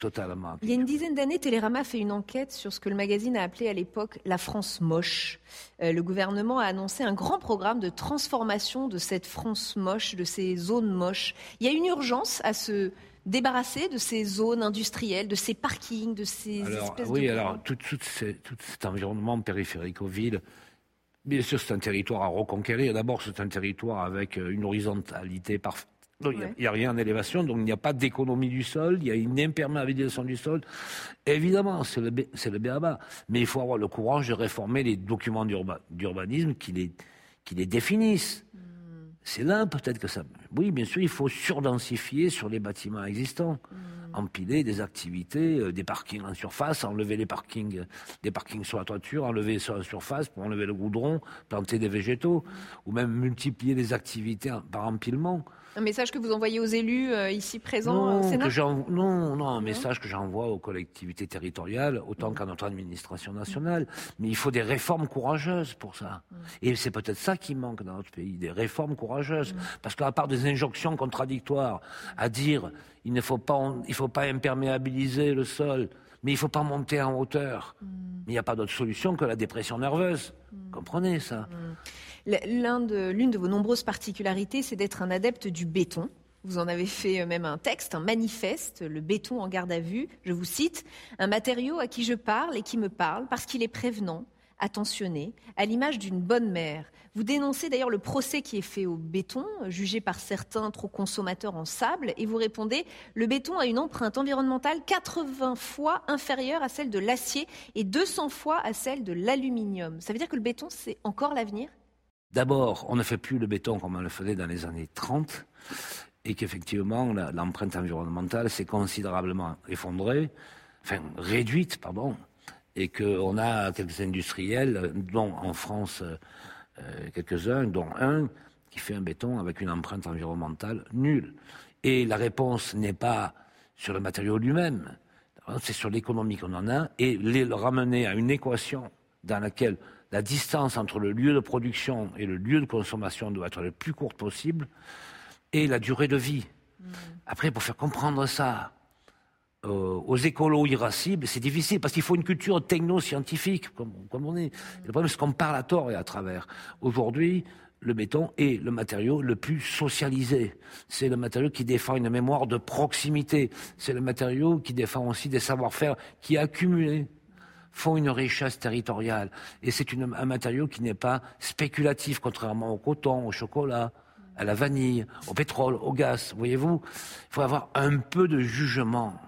Totalement. 0.03 0.57
Il 0.62 0.67
y 0.69 0.74
a 0.74 0.75
une 0.75 0.83
dizaine 0.83 1.15
d'années, 1.15 1.39
Télérama 1.39 1.79
a 1.79 1.83
fait 1.86 2.00
une 2.00 2.12
enquête 2.12 2.51
sur 2.51 2.74
ce 2.74 2.81
que 2.81 2.89
le 2.89 2.95
magazine 2.95 3.38
a 3.38 3.43
appelé 3.43 3.69
à 3.69 3.74
l'époque 3.74 4.19
la 4.25 4.38
France 4.38 4.81
moche. 4.81 5.39
Euh, 5.81 5.93
le 5.93 6.03
gouvernement 6.03 6.60
a 6.60 6.65
annoncé 6.65 7.03
un 7.05 7.13
grand 7.13 7.39
programme 7.39 7.79
de 7.79 7.88
transformation 7.88 8.89
de 8.89 8.98
cette 8.98 9.25
France 9.25 9.77
moche, 9.77 10.15
de 10.15 10.25
ces 10.25 10.57
zones 10.57 10.91
moches. 10.91 11.36
Il 11.62 11.67
y 11.67 11.69
a 11.69 11.72
une 11.72 11.86
urgence 11.86 12.41
à 12.43 12.51
se 12.51 12.91
débarrasser 13.25 13.88
de 13.88 13.98
ces 13.98 14.25
zones 14.25 14.62
industrielles, 14.62 15.29
de 15.29 15.36
ces 15.36 15.53
parkings, 15.53 16.13
de 16.15 16.25
ces 16.25 16.63
Alors, 16.63 16.83
espèces 16.83 17.07
oui, 17.07 17.27
de... 17.27 17.31
alors 17.31 17.63
tout, 17.63 17.77
tout 17.77 17.98
ces- 18.01 18.36
tout 18.36 18.57
cet 18.60 18.83
environnement 18.86 19.39
périphérique 19.39 20.01
aux 20.01 20.07
villes, 20.07 20.41
bien 21.24 21.41
sûr, 21.41 21.62
c'est 21.62 21.74
un 21.74 21.79
territoire 21.79 22.24
à 22.24 22.27
reconquérir. 22.27 22.93
D'abord, 22.93 23.22
c'est 23.22 23.39
un 23.39 23.48
territoire 23.48 24.03
avec 24.03 24.38
euh, 24.38 24.50
une 24.50 24.65
horizontalité 24.65 25.60
parfaite. 25.60 25.88
Donc, 26.22 26.34
Il 26.34 26.38
n'y 26.39 26.43
a- 26.43 26.48
Ouais. 26.48 26.53
il 26.58 26.62
n'y 26.62 26.67
a, 26.67 26.72
rien 26.72 26.91
en 26.91 26.98
élévation, 26.98 27.43
donc 27.43 27.58
il 27.58 27.63
n'y 27.65 27.72
a 27.72 27.77
pas 27.77 27.91
d'économie 27.91 28.48
du 28.50 28.63
sol, 28.63 28.98
il 29.01 29.08
y 29.08 29.12
a 29.12 29.15
une 29.15 29.39
imperméabilisation 29.39 30.24
du 30.24 30.38
sol. 30.38 30.62
Évidemment, 31.25 31.84
c'est 31.84 32.01
le, 32.01 32.10
le 32.12 32.58
béaba. 32.60 33.00
Mais 33.29 33.39
il 33.41 33.46
faut 33.46 33.62
avoir 33.62 33.77
le 33.77 33.88
courage 33.88 34.27
de 34.29 34.34
réformer 34.34 34.84
les 34.84 34.96
documents 34.96 35.46
d'urba- 35.46 35.79
d'urbanisme 35.89 36.53
qui 36.53 36.72
les, 36.72 36.91
qui 37.43 37.55
les 37.55 37.65
définissent. 37.65 38.46
C'est 39.24 39.43
là 39.43 39.65
peut-être 39.65 40.00
que 40.00 40.08
ça. 40.08 40.24
Oui, 40.55 40.72
bien 40.72 40.86
sûr, 40.86 41.01
il 41.01 41.10
faut 41.10 41.29
surdensifier 41.29 42.29
sur 42.29 42.48
les 42.50 42.60
bâtiments 42.60 43.03
existants, 43.05 43.58
empiler 44.13 44.63
des 44.63 44.82
activités, 44.82 45.60
euh, 45.60 45.72
des 45.72 45.84
parkings 45.84 46.24
en 46.24 46.34
surface, 46.34 46.84
enlever 46.84 47.17
les 47.17 47.25
parkings, 47.25 47.79
euh, 47.79 47.86
des 48.24 48.32
parkings 48.32 48.63
sur 48.63 48.79
la 48.79 48.86
toiture, 48.86 49.25
enlever 49.25 49.60
sur 49.60 49.75
la 49.77 49.84
surface 49.84 50.29
pour 50.29 50.43
enlever 50.43 50.65
le 50.65 50.74
goudron, 50.74 51.22
planter 51.50 51.79
des 51.79 51.89
végétaux, 51.89 52.43
ou 52.86 52.91
même 52.91 53.12
multiplier 53.12 53.75
les 53.75 53.93
activités 53.93 54.51
par 54.72 54.88
empilement. 54.88 55.43
Un 55.75 55.82
message 55.82 56.12
que 56.12 56.20
vous 56.20 56.32
envoyez 56.32 56.60
aux 56.60 56.65
élus 56.65 57.12
euh, 57.12 57.32
ici 57.32 57.58
présents 57.58 57.93
Non, 57.93 58.20
au 58.20 58.24
Sénat 58.24 58.48
que 58.48 58.91
non, 58.91 59.36
non, 59.36 59.48
un 59.48 59.62
message 59.62 60.00
que 60.00 60.08
j'envoie 60.08 60.46
aux 60.46 60.60
collectivités 60.60 61.25
territoriales, 61.25 62.00
autant 62.08 62.32
qu'à 62.32 62.46
notre 62.46 62.65
administration 62.65 63.34
nationale. 63.34 63.88
Mais 64.20 64.27
il 64.27 64.36
faut 64.36 64.51
des 64.51 64.62
réformes 64.62 65.08
courageuses 65.08 65.74
pour 65.74 65.96
ça. 65.96 66.22
Et 66.62 66.75
c'est 66.75 66.91
peut-être 66.91 67.17
ça 67.17 67.38
qui 67.38 67.55
manque 67.55 67.82
dans 67.82 67.96
notre 67.96 68.12
pays, 68.12 68.34
des 68.34 68.51
réformes 68.51 68.96
courageuses. 68.96 69.55
Parce 69.82 69.96
qu'à 69.96 70.12
part 70.12 70.27
des 70.27 70.46
injonctions 70.46 70.96
contradictoires 70.96 71.82
à 72.17 72.29
dire 72.29 72.72
il 73.05 73.13
ne 73.13 73.22
faut 73.22 73.38
pas, 73.38 73.75
il 73.88 73.93
faut 73.93 74.07
pas 74.07 74.24
imperméabiliser 74.24 75.33
le 75.33 75.43
sol, 75.43 75.89
mais 76.24 76.31
il 76.31 76.36
ne 76.36 76.39
faut 76.39 76.48
pas 76.48 76.63
monter 76.63 77.01
en 77.01 77.17
hauteur. 77.19 77.75
Mais 77.81 78.31
il 78.31 78.31
n'y 78.31 78.38
a 78.38 78.43
pas 78.43 78.55
d'autre 78.55 78.72
solution 78.72 79.15
que 79.15 79.25
la 79.25 79.36
dépression 79.36 79.77
nerveuse. 79.77 80.33
Comprenez 80.72 81.19
ça 81.19 81.48
L'une 82.25 82.88
de, 82.88 83.10
l'une 83.10 83.31
de 83.31 83.38
vos 83.38 83.50
nombreuses 83.50 83.83
particularités, 83.83 84.62
c'est 84.62 84.77
d'être 84.77 85.01
un 85.01 85.12
adepte 85.12 85.48
du 85.48 85.65
béton. 85.65 86.10
Vous 86.45 86.57
en 86.57 86.67
avez 86.67 86.86
fait 86.86 87.22
euh, 87.22 87.25
même 87.25 87.45
un 87.45 87.57
texte, 87.57 87.95
un 87.95 88.00
manifeste, 88.00 88.81
le 88.81 89.01
béton 89.01 89.41
en 89.41 89.48
garde 89.48 89.72
à 89.72 89.79
vue. 89.79 90.07
Je 90.24 90.33
vous 90.33 90.45
cite, 90.45 90.86
un 91.19 91.27
matériau 91.27 91.79
à 91.79 91.88
qui 91.88 92.03
je 92.03 92.13
parle 92.13 92.57
et 92.57 92.62
qui 92.62 92.77
me 92.77 92.89
parle 92.89 93.27
parce 93.29 93.45
qu'il 93.45 93.63
est 93.63 93.69
prévenant, 93.69 94.25
attentionné, 94.63 95.34
à 95.58 95.65
l'image 95.65 96.00
d'une 96.00 96.20
bonne 96.20 96.50
mère. 96.50 96.86
Vous 97.15 97.24
dénoncez 97.24 97.70
d'ailleurs 97.70 97.91
le 97.91 98.00
procès 98.00 98.41
qui 98.41 98.58
est 98.58 98.62
fait 98.62 98.88
au 98.88 98.96
béton, 98.96 99.46
jugé 99.67 100.01
par 100.01 100.15
certains 100.15 100.72
trop 100.72 100.88
consommateurs 100.88 101.55
en 101.55 101.65
sable, 101.65 102.13
et 102.17 102.25
vous 102.25 102.38
répondez 102.38 102.86
le 103.13 103.27
béton 103.27 103.60
a 103.60 103.67
une 103.67 103.77
empreinte 103.77 104.17
environnementale 104.17 104.79
80 104.86 105.55
fois 105.55 106.01
inférieure 106.08 106.63
à 106.63 106.70
celle 106.70 106.89
de 106.89 106.98
l'acier 106.98 107.48
et 107.75 107.84
200 107.84 108.29
fois 108.29 108.60
à 108.65 108.74
celle 108.74 109.03
de 109.03 109.13
l'aluminium. 109.13 110.01
Ça 110.01 110.13
veut 110.13 110.17
dire 110.17 110.29
que 110.29 110.36
le 110.36 110.41
béton, 110.41 110.67
c'est 110.70 110.98
encore 111.03 111.34
l'avenir? 111.34 111.70
D'abord, 112.32 112.88
on 112.89 112.96
ne 112.96 113.03
fait 113.03 113.17
plus 113.17 113.38
le 113.38 113.46
béton 113.46 113.79
comme 113.79 113.96
on 113.96 114.01
le 114.01 114.10
faisait 114.10 114.36
dans 114.36 114.48
les 114.48 114.65
années 114.65 114.89
30 114.96 115.46
et 116.25 116.34
qu'effectivement 116.34 117.13
l'empreinte 117.13 117.75
environnementale 117.75 118.50
s'est 118.50 118.65
considérablement 118.65 119.58
effondrée, 119.67 120.32
enfin 120.82 121.00
réduite, 121.17 121.77
pardon, 121.77 122.15
et 122.75 122.89
qu'on 122.89 123.38
a 123.38 123.72
quelques 123.72 124.01
industriels, 124.01 124.92
dont 124.96 125.34
en 125.34 125.53
France 125.53 126.01
euh, 126.01 127.10
quelques-uns, 127.13 127.65
dont 127.65 127.88
un 128.00 128.30
qui 128.70 128.80
fait 128.80 128.96
un 128.96 129.01
béton 129.01 129.39
avec 129.39 129.62
une 129.62 129.70
empreinte 129.70 130.08
environnementale 130.08 130.86
nulle. 130.92 131.36
Et 131.84 132.06
la 132.06 132.18
réponse 132.18 132.74
n'est 132.74 132.94
pas 132.94 133.34
sur 133.75 133.94
le 133.94 134.00
matériau 134.00 134.38
lui-même, 134.38 134.98
c'est 135.62 135.74
sur 135.74 135.89
l'économie 135.89 136.38
qu'on 136.38 136.53
en 136.53 136.68
a, 136.68 136.89
et 136.98 137.18
le 137.18 137.53
ramener 137.53 138.08
à 138.08 138.13
une 138.13 138.32
équation 138.32 138.89
dans 139.24 139.39
laquelle 139.39 139.77
la 140.12 140.22
distance 140.22 140.77
entre 140.77 141.00
le 141.00 141.12
lieu 141.12 141.34
de 141.34 141.39
production 141.39 142.12
et 142.18 142.25
le 142.25 142.38
lieu 142.38 142.62
de 142.62 142.65
consommation 142.65 143.32
doit 143.32 143.48
être 143.48 143.62
le 143.62 143.72
plus 143.72 143.94
courte 143.94 144.18
possible, 144.18 144.68
et 145.51 145.68
la 145.68 145.80
durée 145.80 146.08
de 146.08 146.18
vie. 146.18 146.46
Mm. 146.80 146.86
Après, 147.27 147.51
pour 147.51 147.62
faire 147.62 147.77
comprendre 147.77 148.25
ça 148.25 148.72
euh, 149.65 149.70
aux 149.70 150.17
écolos 150.17 150.65
irascibles, 150.65 151.25
c'est 151.25 151.39
difficile 151.39 151.79
parce 151.79 151.93
qu'il 151.93 152.03
faut 152.03 152.15
une 152.15 152.24
culture 152.25 152.65
techno-scientifique, 152.65 153.70
comme, 153.74 153.93
on 154.12 154.36
est. 154.36 154.51
Le 154.84 154.91
problème, 154.91 155.08
c'est 155.08 155.17
qu'on 155.17 155.32
parle 155.32 155.55
à 155.55 155.63
tort 155.63 155.89
et 155.89 155.96
à 155.96 156.03
travers. 156.03 156.48
Aujourd'hui, 156.82 157.46
le 157.79 157.93
béton 157.93 158.32
est 158.38 158.62
le 158.62 158.72
matériau 158.72 159.22
le 159.22 159.38
plus 159.38 159.62
socialisé. 159.62 160.55
C'est 160.89 161.08
le 161.08 161.15
matériau 161.15 161.50
qui 161.50 161.63
défend 161.63 161.96
une 161.96 162.10
mémoire 162.10 162.46
de 162.46 162.58
proximité. 162.58 163.51
C'est 163.77 163.93
le 163.93 164.01
matériau 164.01 164.60
qui 164.60 164.74
défend 164.74 165.08
aussi 165.08 165.29
des 165.29 165.39
savoir-faire 165.39 165.96
qui 166.22 166.38
accumulés 166.38 167.08
font 167.72 167.96
une 167.96 168.10
richesse 168.10 168.60
territoriale. 168.60 169.32
Et 169.62 169.72
c'est 169.72 169.88
un 169.93 170.25
matériau 170.25 170.67
qui 170.67 170.84
n'est 170.84 170.93
pas 170.93 171.22
spéculatif, 171.39 172.20
contrairement 172.20 172.72
au 172.72 172.77
coton, 172.77 173.27
au 173.27 173.32
chocolat, 173.32 173.93
à 174.36 174.43
la 174.43 174.55
vanille, 174.55 175.05
au 175.27 175.34
pétrole, 175.34 175.75
au 175.75 175.93
gaz. 175.93 176.34
Voyez-vous, 176.38 176.82
il 176.84 177.34
faut 177.34 177.41
avoir 177.41 177.70
un 177.75 177.98
peu 177.98 178.27
de 178.27 178.39
jugement 178.39 179.20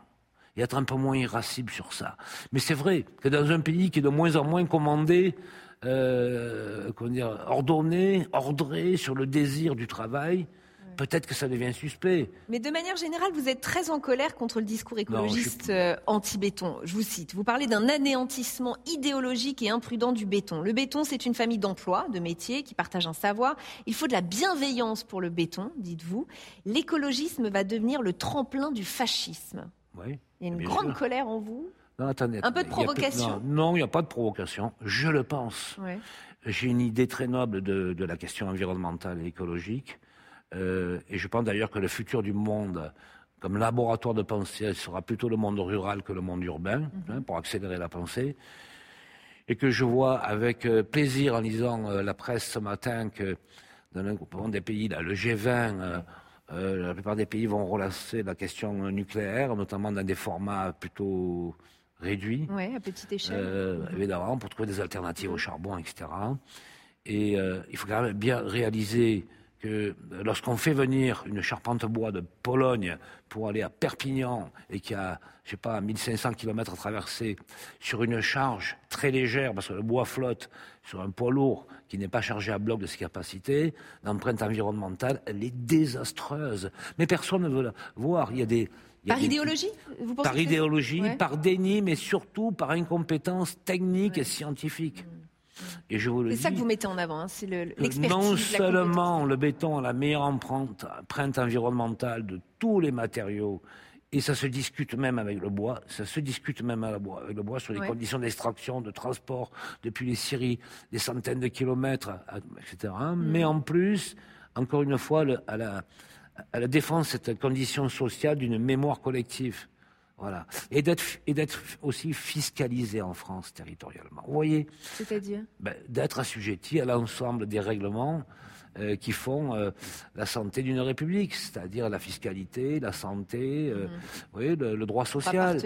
et 0.56 0.62
être 0.62 0.76
un 0.76 0.84
peu 0.84 0.96
moins 0.96 1.18
irascible 1.18 1.72
sur 1.72 1.94
ça. 1.94 2.18
Mais 2.52 2.60
c'est 2.60 2.74
vrai 2.74 3.06
que 3.22 3.30
dans 3.30 3.52
un 3.52 3.60
pays 3.60 3.92
qui 3.92 4.00
est 4.00 4.02
de 4.02 4.10
moins 4.10 4.36
en 4.36 4.44
moins 4.44 4.66
commandé, 4.66 5.36
euh, 5.84 6.92
comment 6.96 7.12
dire, 7.12 7.46
ordonné, 7.48 8.28
ordré 8.34 8.98
sur 8.98 9.16
le 9.16 9.26
désir 9.26 9.76
du 9.76 9.88
travail, 9.88 10.48
peut-être 10.96 11.28
que 11.28 11.36
ça 11.36 11.48
devient 11.48 11.74
suspect. 11.74 12.32
Mais 12.50 12.60
de 12.60 12.70
manière 12.70 12.96
générale, 12.96 13.32
vous 13.34 13.50
êtes 13.50 13.62
très 13.62 13.90
en 13.90 14.00
colère 14.00 14.36
contre 14.36 14.60
le 14.60 14.66
discours 14.66 14.98
écologiste 14.98 15.70
euh, 15.70 15.96
anti-béton. 16.08 16.78
Je 16.84 16.94
vous 16.94 17.02
cite, 17.02 17.36
vous 17.36 17.44
parlez 17.44 17.68
d'un 17.68 17.88
anéantissement 17.90 18.78
idéologique 18.88 19.62
et 19.62 19.70
imprudent 19.70 20.12
du 20.12 20.26
béton. 20.26 20.62
Le 20.62 20.74
béton, 20.74 21.04
c'est 21.04 21.26
une 21.26 21.34
famille 21.34 21.58
d'emplois, 21.58 22.08
de 22.12 22.20
métiers 22.20 22.64
qui 22.64 22.74
partagent 22.74 23.08
un 23.08 23.14
savoir. 23.14 23.56
Il 23.86 23.94
faut 23.94 24.08
de 24.08 24.14
la 24.14 24.22
bienveillance 24.22 25.04
pour 25.04 25.22
le 25.22 25.30
béton, 25.30 25.72
dites-vous. 25.78 26.28
L'écologisme 26.66 27.50
va 27.50 27.64
devenir 27.64 28.02
le 28.02 28.14
tremplin 28.14 28.72
du 28.72 28.86
fascisme. 28.86 29.70
Oui. 29.98 30.20
Il 30.42 30.48
y 30.48 30.50
a 30.50 30.54
une 30.54 30.64
grande 30.64 30.94
colère 30.94 31.28
en 31.28 31.40
vous 31.40 31.70
non, 31.98 32.08
attendez, 32.08 32.40
Un 32.44 32.52
peu 32.52 32.64
de 32.64 32.70
provocation 32.70 33.42
Non, 33.46 33.72
il 33.74 33.80
n'y 33.80 33.84
a 33.84 33.88
pas 33.88 34.02
de 34.02 34.08
provocation. 34.08 34.74
Je 34.82 35.08
le 35.08 35.24
pense. 35.24 35.78
J'ai 36.46 36.68
une 36.68 36.82
idée 36.82 37.08
très 37.08 37.28
noble 37.28 37.62
de, 37.62 37.94
de, 37.94 38.06
la 38.06 38.18
question 38.18 38.50
environnementale 38.50 39.22
et 39.22 39.28
écologique. 39.28 39.98
Euh, 40.54 41.00
et 41.10 41.18
je 41.18 41.28
pense 41.28 41.44
d'ailleurs 41.44 41.72
que 41.72 41.80
le 41.80 41.88
futur 41.88 42.22
du 42.22 42.34
monde, 42.34 42.94
comme 43.40 43.58
laboratoire 43.58 44.14
de 44.14 44.22
pensée, 44.22 44.74
sera 44.74 45.02
plutôt 45.02 45.30
le 45.30 45.38
monde 45.38 45.60
rural 45.60 46.04
que 46.04 46.14
le 46.14 46.22
monde 46.22 46.44
urbain, 46.44 46.80
mhm. 46.80 46.90
hein, 47.10 47.22
pour 47.22 47.38
accélérer 47.38 47.78
la 47.78 47.90
pensée. 47.90 48.36
Et 49.48 49.56
que 49.56 49.70
je 49.70 49.86
vois 49.86 50.18
avec 50.20 50.66
euh, 50.66 50.84
plaisir 50.84 51.36
en 51.36 51.40
lisant 51.40 51.90
euh, 51.90 52.04
la 52.04 52.14
presse 52.14 52.52
ce 52.52 52.60
matin 52.60 53.10
que 53.10 53.38
dans 53.94 54.06
un 54.06 54.50
des 54.50 54.62
pays, 54.62 54.90
là, 54.90 55.02
le 55.02 55.14
G20, 55.14 56.04
la 56.50 56.94
plupart 56.94 57.16
des 57.16 57.26
pays 57.26 57.46
vont 57.46 57.66
relancer 57.66 58.24
la 58.24 58.36
question 58.36 58.92
nucléaire, 58.92 59.56
notamment 59.56 59.92
dans 59.92 60.06
des 60.06 60.16
formats 60.16 60.74
plutôt 60.74 61.56
réduits. 62.00 62.48
Oui, 62.52 62.76
à 62.76 62.80
petite 62.80 63.12
échelle. 63.12 63.44
Mhm. 63.44 63.98
Évidemment, 63.98 64.38
pour 64.38 64.50
trouver 64.50 64.68
des 64.68 64.80
alternatives 64.80 65.32
au 65.32 65.38
charbon, 65.38 65.78
etc. 65.78 66.06
Et 67.06 67.34
il 67.34 67.78
faut 67.78 67.88
quand 67.88 68.02
même 68.02 68.14
bien 68.14 68.40
réaliser 68.40 69.26
que 69.66 69.96
lorsqu'on 70.24 70.58
fait 70.58 70.74
venir 70.74 71.24
une 71.26 71.42
charpente 71.42 71.86
bois 71.86 72.12
de 72.12 72.22
Pologne 72.22 72.98
pour 73.30 73.50
aller 73.50 73.64
à 73.64 73.70
Perpignan 73.70 74.52
et 74.70 74.80
qui 74.80 74.94
a, 74.94 75.20
je 75.44 75.52
sais 75.52 75.58
pas, 75.58 75.82
1500 75.82 76.34
km 76.34 76.74
à 76.74 76.76
traverser 76.76 77.36
sur 77.80 78.04
une 78.04 78.22
charge 78.22 78.78
très 78.90 79.10
légère, 79.10 79.56
parce 79.56 79.70
que 79.70 79.74
le 79.74 79.82
bois 79.82 80.06
flotte 80.06 80.52
sur 80.84 81.02
un 81.02 81.10
poids 81.10 81.32
lourd 81.32 81.66
qui 81.88 81.98
n'est 81.98 82.08
pas 82.08 82.22
chargé 82.22 82.52
à 82.52 82.60
bloc 82.60 82.80
de 82.80 82.86
ses 82.86 82.98
capacités, 82.98 83.74
l'empreinte 84.04 84.44
environnementale, 84.44 85.22
elle 85.26 85.44
est 85.44 85.56
désastreuse. 85.56 86.70
Mais 87.00 87.08
personne 87.08 87.42
ne 87.42 87.50
veut 87.50 87.64
la 87.64 87.74
voir. 87.96 88.32
Il 88.32 88.38
y 88.38 88.44
a 88.44 88.46
des, 88.46 88.70
par 89.08 89.20
idéologie 89.20 89.70
vous 90.00 90.14
pensez 90.14 90.30
Par 90.30 90.38
idéologie, 90.38 91.02
par 91.18 91.38
déni, 91.38 91.82
mais 91.82 91.96
surtout 91.96 92.52
par 92.52 92.72
incompétence 92.72 93.58
technique 93.66 94.20
et 94.20 94.24
scientifique. 94.24 95.06
Et 95.90 96.00
je 96.00 96.10
vous 96.10 96.24
le 96.24 96.32
C'est 96.32 96.44
ça 96.44 96.52
que 96.52 96.56
vous 96.56 96.66
mettez 96.66 96.88
en 96.88 96.98
avant, 96.98 97.20
hein, 97.20 97.28
c'est 97.28 97.48
l'expertise. 97.48 98.10
Non 98.10 98.36
seulement 98.36 99.26
le 99.26 99.36
béton 99.36 99.78
a 99.78 99.82
la 99.82 99.94
meilleure 99.94 100.24
empreinte, 100.24 100.86
empreinte 101.00 101.38
environnementale 101.38 102.26
de 102.26 102.40
tous 102.60 102.80
les 102.80 102.92
matériaux, 102.92 103.62
et 104.12 104.22
ça 104.22 104.36
se 104.36 104.48
discute 104.48 104.96
même 104.96 105.20
avec 105.20 105.42
le 105.42 105.50
bois, 105.50 105.82
ça 105.88 106.06
se 106.06 106.20
discute 106.20 106.62
même 106.62 106.84
avec 106.84 107.02
le 107.36 107.44
bois, 107.44 107.60
sur 107.60 107.74
les 107.74 107.86
conditions 107.86 108.20
d'extraction, 108.20 108.80
de 108.80 108.92
transport 108.92 109.52
depuis 109.84 110.06
les 110.06 110.16
scieries, 110.16 110.60
des 110.92 111.00
centaines 111.00 111.40
de 111.40 111.48
kilomètres, 111.48 112.12
etc. 112.60 112.94
Mm. 113.16 113.16
Mais 113.16 113.44
en 113.44 113.60
plus, 113.60 114.16
encore 114.56 114.84
une 114.84 114.98
fois, 114.98 115.26
à, 115.48 115.58
la, 115.58 115.84
à 116.54 116.60
la 116.60 116.68
défense 116.68 117.10
cette 117.10 117.40
condition 117.40 117.90
sociale 117.90 118.38
d'une 118.38 118.58
mémoire 118.58 119.02
collective. 119.02 119.68
Voilà. 120.18 120.48
Et 120.72 120.82
d'être, 120.82 121.04
et 121.28 121.34
d'être 121.34 121.62
aussi 121.82 122.14
fiscalisé 122.14 123.02
en 123.02 123.14
France 123.14 123.54
territorialement. 123.54 124.24
Vous 124.28 124.34
voyez? 124.34 124.68
C'est-à-dire? 124.82 125.42
Ben, 125.60 125.76
D'être 125.90 126.20
assujetti 126.20 126.80
à 126.80 126.86
l'ensemble 126.86 127.48
des 127.48 127.60
règlements 127.60 128.24
euh, 128.78 128.98
qui 128.98 129.14
font 129.14 129.56
euh, 129.56 129.72
la 130.16 130.26
santé 130.26 130.62
d'une 130.62 130.82
république, 130.82 131.34
c'est-à-dire 131.34 131.90
la 131.90 131.98
fiscalité, 131.98 132.82
la 132.82 132.92
santé, 132.92 133.70
euh, 133.70 133.88
mhm. 134.34 134.60
le, 134.60 134.86
droit 134.86 135.06
social. 135.06 135.58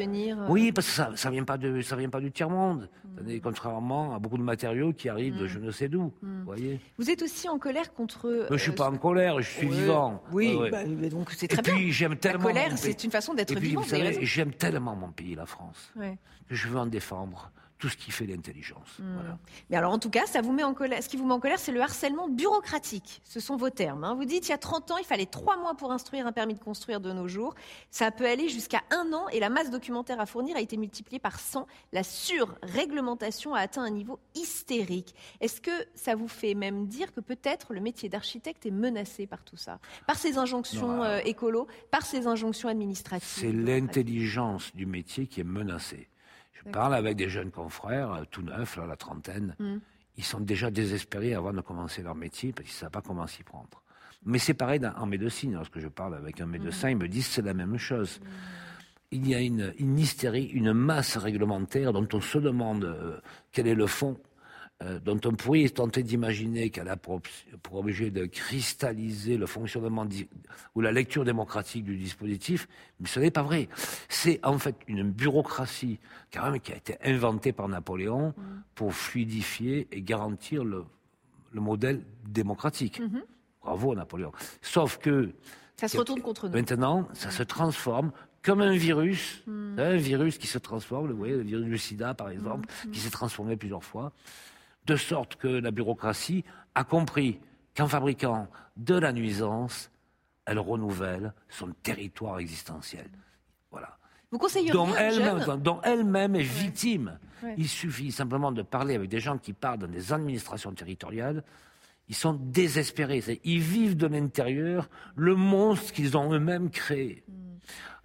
Oui, 0.47 0.71
parce 0.71 0.85
que 0.85 0.93
ça, 0.93 1.11
ça 1.15 1.31
vient 1.31 1.43
pas 1.43 1.57
de, 1.57 1.81
ça 1.81 1.95
vient 1.95 2.09
pas 2.09 2.19
du 2.19 2.31
tiers 2.31 2.51
monde. 2.51 2.87
Mhm. 3.19 3.39
Contrairement 3.41 4.13
à 4.13 4.19
beaucoup 4.19 4.37
de 4.37 4.43
matériaux 4.43 4.93
qui 4.93 5.09
arrivent 5.09 5.37
de 5.37 5.43
mhm. 5.43 5.47
je 5.47 5.59
ne 5.59 5.71
sais 5.71 5.87
d'où. 5.87 6.13
Voyez. 6.45 6.79
Vous 6.99 7.09
êtes 7.09 7.23
aussi 7.23 7.49
en 7.49 7.57
colère 7.57 7.93
contre. 7.93 8.47
je 8.51 8.57
suis 8.57 8.73
pas 8.73 8.91
en 8.91 8.97
colère, 8.97 9.41
je 9.41 9.49
suis 9.49 9.67
vivant. 9.67 10.21
Oui, 10.31 10.55
bah, 10.69 10.83
donc 11.09 11.31
c'est 11.31 11.47
très 11.47 11.59
Et 11.59 11.75
puis 11.75 11.91
j'aime 11.91 12.15
tellement. 12.15 12.49
La 12.49 12.53
colère, 12.53 12.77
c'est 12.77 13.03
une 13.03 13.11
façon 13.11 13.33
d'être 13.33 13.57
vivant. 13.57 13.81
Vous 13.81 13.89
savez, 13.89 14.19
j'aime 14.23 14.53
tellement 14.53 14.95
mon 14.95 15.09
pays, 15.09 15.33
la 15.33 15.47
France, 15.47 15.91
que 15.95 16.53
je 16.55 16.67
veux 16.67 16.77
en 16.77 16.85
défendre 16.85 17.51
tout 17.79 17.87
ce 17.87 17.95
qui 17.95 18.11
fait 18.11 18.25
l'intelligence. 18.25 18.99
Hmm. 18.99 19.37
Mais 19.69 19.77
alors, 19.77 19.93
en 19.93 19.99
tout 19.99 20.09
cas, 20.09 20.25
ça 20.25 20.41
vous 20.41 20.51
met 20.51 20.63
en 20.63 20.73
colère. 20.73 21.01
Ce 21.01 21.07
qui 21.07 21.15
vous 21.15 21.25
met 21.25 21.33
en 21.33 21.39
colère, 21.39 21.59
c'est 21.59 21.71
le 21.71 21.81
harcèlement 21.81 22.27
bureaucratique. 22.27 23.21
Ce 23.23 23.39
sont 23.39 23.55
vos 23.55 23.69
termes. 23.69 24.03
Hein. 24.03 24.15
Vous 24.15 24.25
dites, 24.25 24.47
il 24.47 24.51
y 24.51 24.53
a 24.53 24.57
30 24.57 24.91
ans, 24.91 24.97
il 24.97 25.05
fallait 25.05 25.25
3 25.25 25.57
mois 25.57 25.75
pour 25.75 25.93
instruire 25.93 26.27
un 26.27 26.33
permis 26.33 26.55
de 26.55 26.59
construire 26.59 26.99
de 26.99 27.13
nos 27.13 27.29
jours. 27.29 27.55
Ça 27.89 28.11
peut 28.11 28.27
aller 28.27 28.49
jusqu'à 28.49 28.81
un 28.91 29.13
an 29.13 29.29
et 29.29 29.39
la 29.39 29.49
masse 29.49 29.71
documentaire 29.71 30.19
à 30.19 30.25
fournir 30.25 30.57
a 30.57 30.61
été 30.61 30.75
multipliée 30.75 31.19
par 31.19 31.39
100. 31.39 31.67
La 31.93 32.03
surréglementation 32.03 33.55
a 33.55 33.61
atteint 33.61 33.83
un 33.83 33.91
niveau 33.91 34.19
hystérique. 34.35 35.15
Est-ce 35.39 35.61
que 35.61 35.71
ça 35.95 36.15
vous 36.15 36.27
fait 36.27 36.55
même 36.55 36.85
dire 36.87 37.13
que 37.13 37.21
peut-être 37.21 37.73
le 37.73 37.79
métier 37.79 38.09
d'architecte 38.09 38.65
est 38.65 38.71
menacé 38.71 39.25
par 39.25 39.45
tout 39.45 39.57
ça? 39.57 39.79
Par 40.05 40.17
ces 40.17 40.37
injonctions 40.37 41.01
euh, 41.03 41.19
écolo, 41.23 41.67
par 41.91 42.05
ces 42.05 42.27
injonctions 42.27 42.67
administratives 42.67 43.25
C'est 43.25 43.53
l'intelligence 43.53 44.75
du 44.75 44.85
métier 44.85 45.27
qui 45.27 45.39
est 45.39 45.45
menacée. 45.45 46.09
Je 46.65 46.71
parle 46.71 46.95
avec 46.95 47.15
des 47.15 47.29
jeunes 47.29 47.51
confrères, 47.51 48.13
euh, 48.13 48.23
tout 48.29 48.41
neufs, 48.41 48.77
à 48.77 48.85
la 48.85 48.95
trentaine. 48.95 49.55
Mm. 49.59 49.77
Ils 50.17 50.23
sont 50.23 50.39
déjà 50.39 50.69
désespérés 50.69 51.33
avant 51.33 51.53
de 51.53 51.61
commencer 51.61 52.01
leur 52.01 52.15
métier 52.15 52.51
parce 52.51 52.67
qu'ils 52.67 52.75
ne 52.75 52.79
savent 52.79 52.91
pas 52.91 53.01
comment 53.01 53.25
s'y 53.27 53.43
prendre. 53.43 53.81
Mais 54.25 54.37
c'est 54.37 54.53
pareil 54.53 54.81
en 54.97 55.05
médecine. 55.05 55.53
Lorsque 55.53 55.79
je 55.79 55.87
parle 55.87 56.15
avec 56.15 56.41
un 56.41 56.45
médecin, 56.45 56.89
ils 56.89 56.97
me 56.97 57.07
disent 57.07 57.27
c'est 57.27 57.41
la 57.41 57.53
même 57.53 57.77
chose. 57.77 58.19
Il 59.11 59.27
y 59.27 59.33
a 59.33 59.39
une, 59.39 59.73
une 59.79 59.97
hystérie, 59.97 60.45
une 60.45 60.73
masse 60.73 61.17
réglementaire 61.17 61.93
dont 61.93 62.07
on 62.13 62.21
se 62.21 62.37
demande 62.37 62.83
euh, 62.83 63.19
quel 63.51 63.67
est 63.67 63.75
le 63.75 63.87
fond, 63.87 64.19
dont 65.03 65.19
on 65.25 65.33
pourrait 65.33 65.67
tenter 65.67 66.03
d'imaginer 66.03 66.69
qu'elle 66.69 66.87
a 66.87 66.95
pour, 66.95 67.15
ob- 67.15 67.27
pour 67.63 67.75
objet 67.79 68.11
de 68.11 68.25
cristalliser 68.25 69.35
le 69.37 69.45
fonctionnement 69.45 70.05
ou 70.75 70.81
la 70.81 70.91
lecture 70.93 71.25
démocratique 71.25 71.83
du 71.83 71.97
dispositif, 71.97 72.67
mais 72.99 73.07
ce 73.07 73.19
n'est 73.19 73.29
pas 73.31 73.43
vrai. 73.43 73.67
C'est 74.07 74.39
en 74.45 74.57
fait 74.57 74.75
une 74.87 75.03
bureaucratie 75.11 75.99
quand 76.31 76.49
même 76.49 76.61
qui 76.61 76.71
a 76.71 76.77
été 76.77 76.95
inventée 77.03 77.51
par 77.51 77.67
Napoléon 77.67 78.33
pour 78.75 78.93
fluidifier 78.93 79.87
et 79.91 80.01
garantir 80.01 80.63
le, 80.63 80.85
le 81.51 81.59
modèle 81.59 82.01
démocratique. 82.25 83.01
Bravo 83.61 83.93
Napoléon. 83.95 84.31
Sauf 84.61 84.97
que 84.99 85.31
Ça 85.75 85.89
se 85.89 85.97
retourne 85.97 86.21
contre 86.21 86.47
nous. 86.47 86.53
Maintenant, 86.53 87.07
ça 87.13 87.31
se 87.31 87.43
transforme 87.43 88.11
comme 88.41 88.61
un 88.61 88.71
virus, 88.73 89.43
un 89.77 89.97
virus 89.97 90.37
qui 90.37 90.47
se 90.47 90.57
transforme, 90.57 91.11
vous 91.11 91.17
voyez, 91.17 91.35
le 91.35 91.43
virus 91.43 91.65
du 91.65 91.77
sida 91.77 92.13
par 92.13 92.29
exemple, 92.29 92.69
qui 92.93 92.99
s'est 93.01 93.09
transformé 93.09 93.57
plusieurs 93.57 93.83
fois, 93.83 94.13
de 94.89 94.95
sorte 94.95 95.35
que 95.35 95.47
la 95.47 95.69
bureaucratie 95.69 96.43
a 96.73 96.83
compris 96.83 97.39
qu'en 97.77 97.87
fabriquant 97.87 98.47
de 98.75 98.95
la 98.95 99.13
nuisance, 99.13 99.91
elle 100.45 100.57
renouvelle 100.57 101.33
son 101.47 101.69
territoire 101.83 102.39
existentiel. 102.39 103.07
Voilà. 103.69 103.97
Vous 104.31 104.39
conseilleriez 104.39 104.73
Dont 104.73 104.95
elle-même, 104.95 105.61
dont 105.61 105.79
elle-même 105.83 106.35
est 106.35 106.41
victime. 106.41 107.19
Ouais. 107.43 107.53
Il 107.57 107.69
suffit 107.69 108.11
simplement 108.11 108.51
de 108.51 108.63
parler 108.63 108.95
avec 108.95 109.09
des 109.09 109.19
gens 109.19 109.37
qui 109.37 109.53
parlent 109.53 109.77
dans 109.77 109.87
des 109.87 110.11
administrations 110.11 110.73
territoriales. 110.73 111.43
Ils 112.07 112.15
sont 112.15 112.33
désespérés. 112.33 113.39
Ils 113.43 113.59
vivent 113.59 113.95
de 113.95 114.07
l'intérieur 114.07 114.89
le 115.15 115.35
monstre 115.35 115.93
qu'ils 115.93 116.17
ont 116.17 116.33
eux-mêmes 116.33 116.71
créé. 116.71 117.23
Mm. 117.27 117.33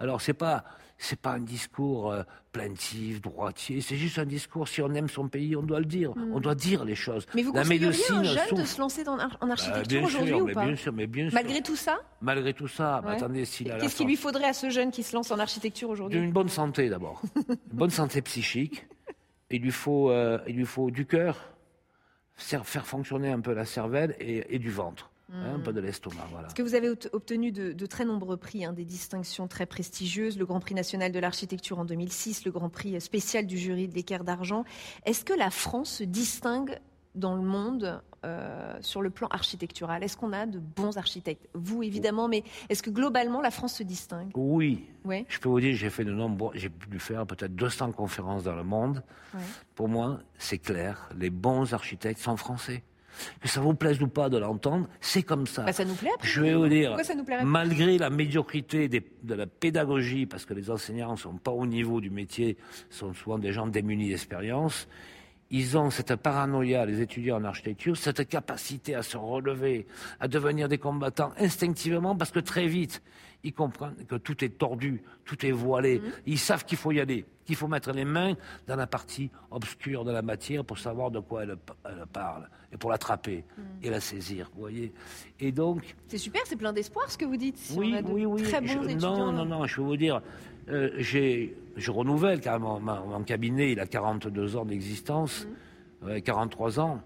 Alors 0.00 0.21
c'est 0.21 0.35
pas 0.35 0.64
c'est 1.04 1.18
pas 1.20 1.32
un 1.32 1.40
discours 1.40 2.11
euh, 2.12 2.23
plaintif, 2.52 3.20
droitier. 3.20 3.80
C'est 3.80 3.96
juste 3.96 4.18
un 4.18 4.25
discours. 4.25 4.66
Si 4.68 4.80
on 4.82 4.92
aime 4.94 5.08
son 5.08 5.28
pays, 5.28 5.54
on 5.56 5.62
doit 5.62 5.80
le 5.80 5.84
dire. 5.87 6.12
On 6.32 6.40
doit 6.40 6.54
dire 6.54 6.84
les 6.84 6.94
choses. 6.94 7.26
Mais 7.34 7.42
vous 7.42 7.52
La 7.52 7.64
médecine 7.64 8.18
aux 8.18 8.25
jeunes 8.25 8.34
de 8.34 8.56
souffre. 8.56 8.66
se 8.66 8.80
lancer 8.80 9.04
dans, 9.04 9.14
en 9.14 9.18
Bah, 9.18 9.52
architecture 9.52 10.02
aujourd'hui 10.04 10.34
ou 10.34 10.52
pas 10.52 10.64
bien 10.66 10.76
sûr, 10.76 10.92
mais 10.92 11.06
bien 11.06 11.28
sûr. 11.28 11.34
Malgré 11.34 11.61
tout 11.62 11.76
ça 11.76 11.99
Malgré 12.20 12.52
tout 12.54 12.68
ça, 12.68 13.00
bah, 13.02 13.11
Ouais. 13.11 13.16
attendez, 13.16 13.44
s'il 13.44 13.70
a 13.70 13.75
la 13.76 13.80
Qu'est-ce 13.80 13.96
qu'il 13.96 14.06
lui 14.06 14.16
faudrait 14.16 14.46
à 14.49 14.52
ce 14.52 14.70
jeune 14.70 14.90
qui 14.90 15.02
se 15.02 15.14
lance 15.14 15.30
en 15.30 15.38
architecture 15.38 15.90
aujourd'hui 15.90 16.18
Une 16.18 16.32
bonne 16.32 16.49
santé 16.49 16.88
d'abord. 16.88 17.20
Une 17.49 17.56
bonne 17.78 17.90
santé 17.90 18.23
psychique. 18.23 18.87
Il 19.50 19.62
lui 19.62 19.70
faut, 19.73 20.11
euh, 20.11 20.38
il 20.49 20.56
lui 20.56 20.64
faut 20.66 20.90
du 20.90 21.06
cœur, 21.06 21.37
faire 22.34 22.66
faire 22.66 22.87
fonctionner 22.87 23.30
un 23.30 23.40
peu 23.40 23.52
la 23.52 23.64
cervelle 23.64 24.16
et, 24.18 24.54
et 24.54 24.58
du 24.58 24.70
ventre. 24.70 25.11
Hein, 25.33 25.54
un 25.57 25.61
peu 25.61 25.73
de 25.73 25.81
l'estomac, 25.81 26.26
voilà. 26.31 26.43
Parce 26.43 26.54
que 26.54 26.62
vous 26.62 26.75
avez 26.75 26.88
obtenu 27.12 27.52
de, 27.52 27.73
de 27.73 27.87
très 27.87 28.04
nombreux 28.04 28.37
prix, 28.37 28.64
hein, 28.64 28.73
des 28.73 28.85
distinctions 28.85 29.49
très 29.49 29.66
prestigieuses, 29.66 30.38
le 30.38 30.47
Grand 30.47 30.61
Prix 30.61 30.75
national 30.75 31.12
de 31.12 31.19
l'architecture 31.19 31.78
en 31.78 31.85
2006, 31.85 32.45
le 32.45 32.50
Grand 32.52 32.69
Prix 32.69 33.00
spécial 33.00 33.47
du 33.47 33.59
jury 33.59 33.88
de 33.88 33.95
l'équerre 33.95 34.25
d'argent. 34.25 34.64
Est-ce 35.07 35.25
que 35.25 35.33
la 35.35 35.50
France 35.50 35.90
se 35.99 36.04
distingue 36.04 36.78
dans 37.14 37.37
le 37.37 37.43
monde 37.43 38.02
euh, 38.25 38.76
sur 38.81 39.00
le 39.02 39.09
plan 39.11 39.28
architectural? 39.28 40.02
Est-ce 40.02 40.16
qu'on 40.16 40.33
a 40.33 40.47
de 40.47 40.59
bons 40.59 40.97
architectes? 40.97 41.49
Vous, 41.54 41.83
évidemment, 41.85 42.26
mais 42.26 42.43
est-ce 42.69 42.83
que 42.83 42.90
globalement, 42.90 43.40
la 43.40 43.52
France 43.52 43.75
se 43.75 43.83
distingue? 43.85 44.31
Oui, 44.35 44.87
Oui. 45.04 45.25
je 45.28 45.38
peux 45.38 45.49
vous 45.49 45.61
dire, 45.61 45.76
j'ai 45.76 45.90
fait 45.90 46.04
de 46.04 46.12
nombreux, 46.12 46.50
j'ai 46.54 46.71
pu 46.71 46.99
faire 46.99 47.25
peut-être 47.26 47.54
200 47.54 47.93
conférences 47.93 48.43
dans 48.43 48.57
le 48.57 48.64
monde. 48.64 49.02
Ouais. 49.33 49.40
Pour 49.76 49.88
moi, 49.88 50.21
c'est 50.38 50.59
clair, 50.59 51.09
les 51.16 51.31
bons 51.31 51.73
architectes 51.73 52.21
sont 52.21 52.37
français. 52.37 52.83
Que 53.40 53.49
ça 53.49 53.61
vous 53.61 53.75
plaise 53.75 54.00
ou 54.02 54.09
pas 54.09 54.28
de 54.28 54.38
l'entendre, 54.38 54.88
c'est 55.00 55.23
comme 55.23 55.47
ça. 55.47 55.62
Bah, 55.62 55.73
ça 55.73 55.85
nous 55.85 55.94
plaît 55.94 56.11
après. 56.14 56.26
Je 56.28 56.40
vais 56.40 56.54
vous 56.54 56.68
dire, 56.68 56.97
ça 57.04 57.14
nous 57.14 57.25
malgré 57.44 57.99
la 57.99 58.11
médiocrité 58.11 58.88
des- 58.88 59.04
de 59.23 59.35
la 59.35 59.47
pédagogie, 59.47 60.26
parce 60.26 60.44
que 60.44 60.54
les 60.54 60.71
enseignants 60.71 61.12
ne 61.12 61.16
sont 61.18 61.35
pas 61.37 61.50
au 61.52 61.66
niveau 61.66 62.00
du 62.00 62.11
métier, 62.11 62.56
sont 62.90 63.12
souvent 63.14 63.38
des 63.38 63.52
gens 63.52 63.66
démunis 63.66 64.09
d'expérience, 64.09 64.88
ils 65.50 65.76
ont 65.78 65.90
cette 65.90 66.16
paranoïa, 66.16 66.85
les 66.87 67.00
étudiants 67.00 67.37
en 67.37 67.44
architecture, 67.44 67.96
cette 67.96 68.29
capacité 68.29 68.94
à 68.94 69.03
se 69.03 69.16
relever, 69.16 69.87
à 70.18 70.27
devenir 70.27 70.68
des 70.68 70.79
combattants 70.79 71.33
instinctivement, 71.38 72.16
parce 72.16 72.31
que 72.33 72.40
très 72.40 72.66
vite, 72.66 73.03
ils 73.44 73.52
comprennent 73.52 73.94
que 74.09 74.16
tout 74.16 74.42
est 74.44 74.48
tordu, 74.59 75.02
tout 75.24 75.44
est 75.46 75.52
voilé. 75.52 76.00
Mhm. 76.00 76.11
Ils 76.26 76.38
savent 76.38 76.64
qu'il 76.64 76.78
faut 76.78 76.90
y 76.92 76.98
aller, 77.00 77.24
qu'il 77.44 77.54
faut 77.57 77.68
mettre 77.68 77.92
les 77.92 78.04
mains 78.04 78.35
dans 78.66 78.76
la 78.76 78.87
partie 78.87 79.30
obscure 79.50 80.04
de 80.04 80.11
la 80.11 80.22
matière 80.22 80.64
pour 80.64 80.78
savoir 80.78 81.11
de 81.11 81.20
quoi 81.20 81.42
elle, 81.44 81.57
elle 81.85 82.07
parle, 82.12 82.48
et 82.72 82.76
pour 82.76 82.90
l'attraper 82.90 83.44
Mhm. 83.57 83.64
et 83.83 83.90
la 83.90 84.00
saisir, 84.00 84.50
vous 84.54 84.61
voyez. 84.61 84.92
Et 85.38 85.52
donc, 85.52 85.94
C'est 86.09 86.18
super, 86.18 86.40
c'est 86.46 86.57
plein 86.57 86.72
d'espoir 86.72 87.11
ce 87.11 87.18
que 87.18 87.24
vous 87.26 87.37
dites. 87.37 87.59
Si 87.59 87.78
oui, 87.78 87.90
on 87.94 87.98
a 87.98 88.02
de 88.02 88.11
oui, 88.11 88.24
oui. 88.26 88.42
Très 88.42 88.61
bons 88.61 88.66
Je- 88.66 88.88
étudiants. 88.88 89.16
non, 89.16 89.33
non, 89.33 89.44
non, 89.44 89.66
je 89.66 89.76
vais 89.76 89.87
vous 89.87 89.96
dire, 89.96 90.22
euh, 90.70 90.90
j'ai, 90.96 91.57
je 91.76 91.90
renouvelle 91.90 92.40
carrément 92.40 92.80
mon 92.80 93.22
cabinet, 93.22 93.72
il 93.72 93.80
a 93.80 93.87
42 93.87 94.57
ans 94.57 94.64
d'existence, 94.64 95.46
Mhm. 96.02 96.09
ouais, 96.09 96.22
43 96.22 96.80
ans. 96.80 97.02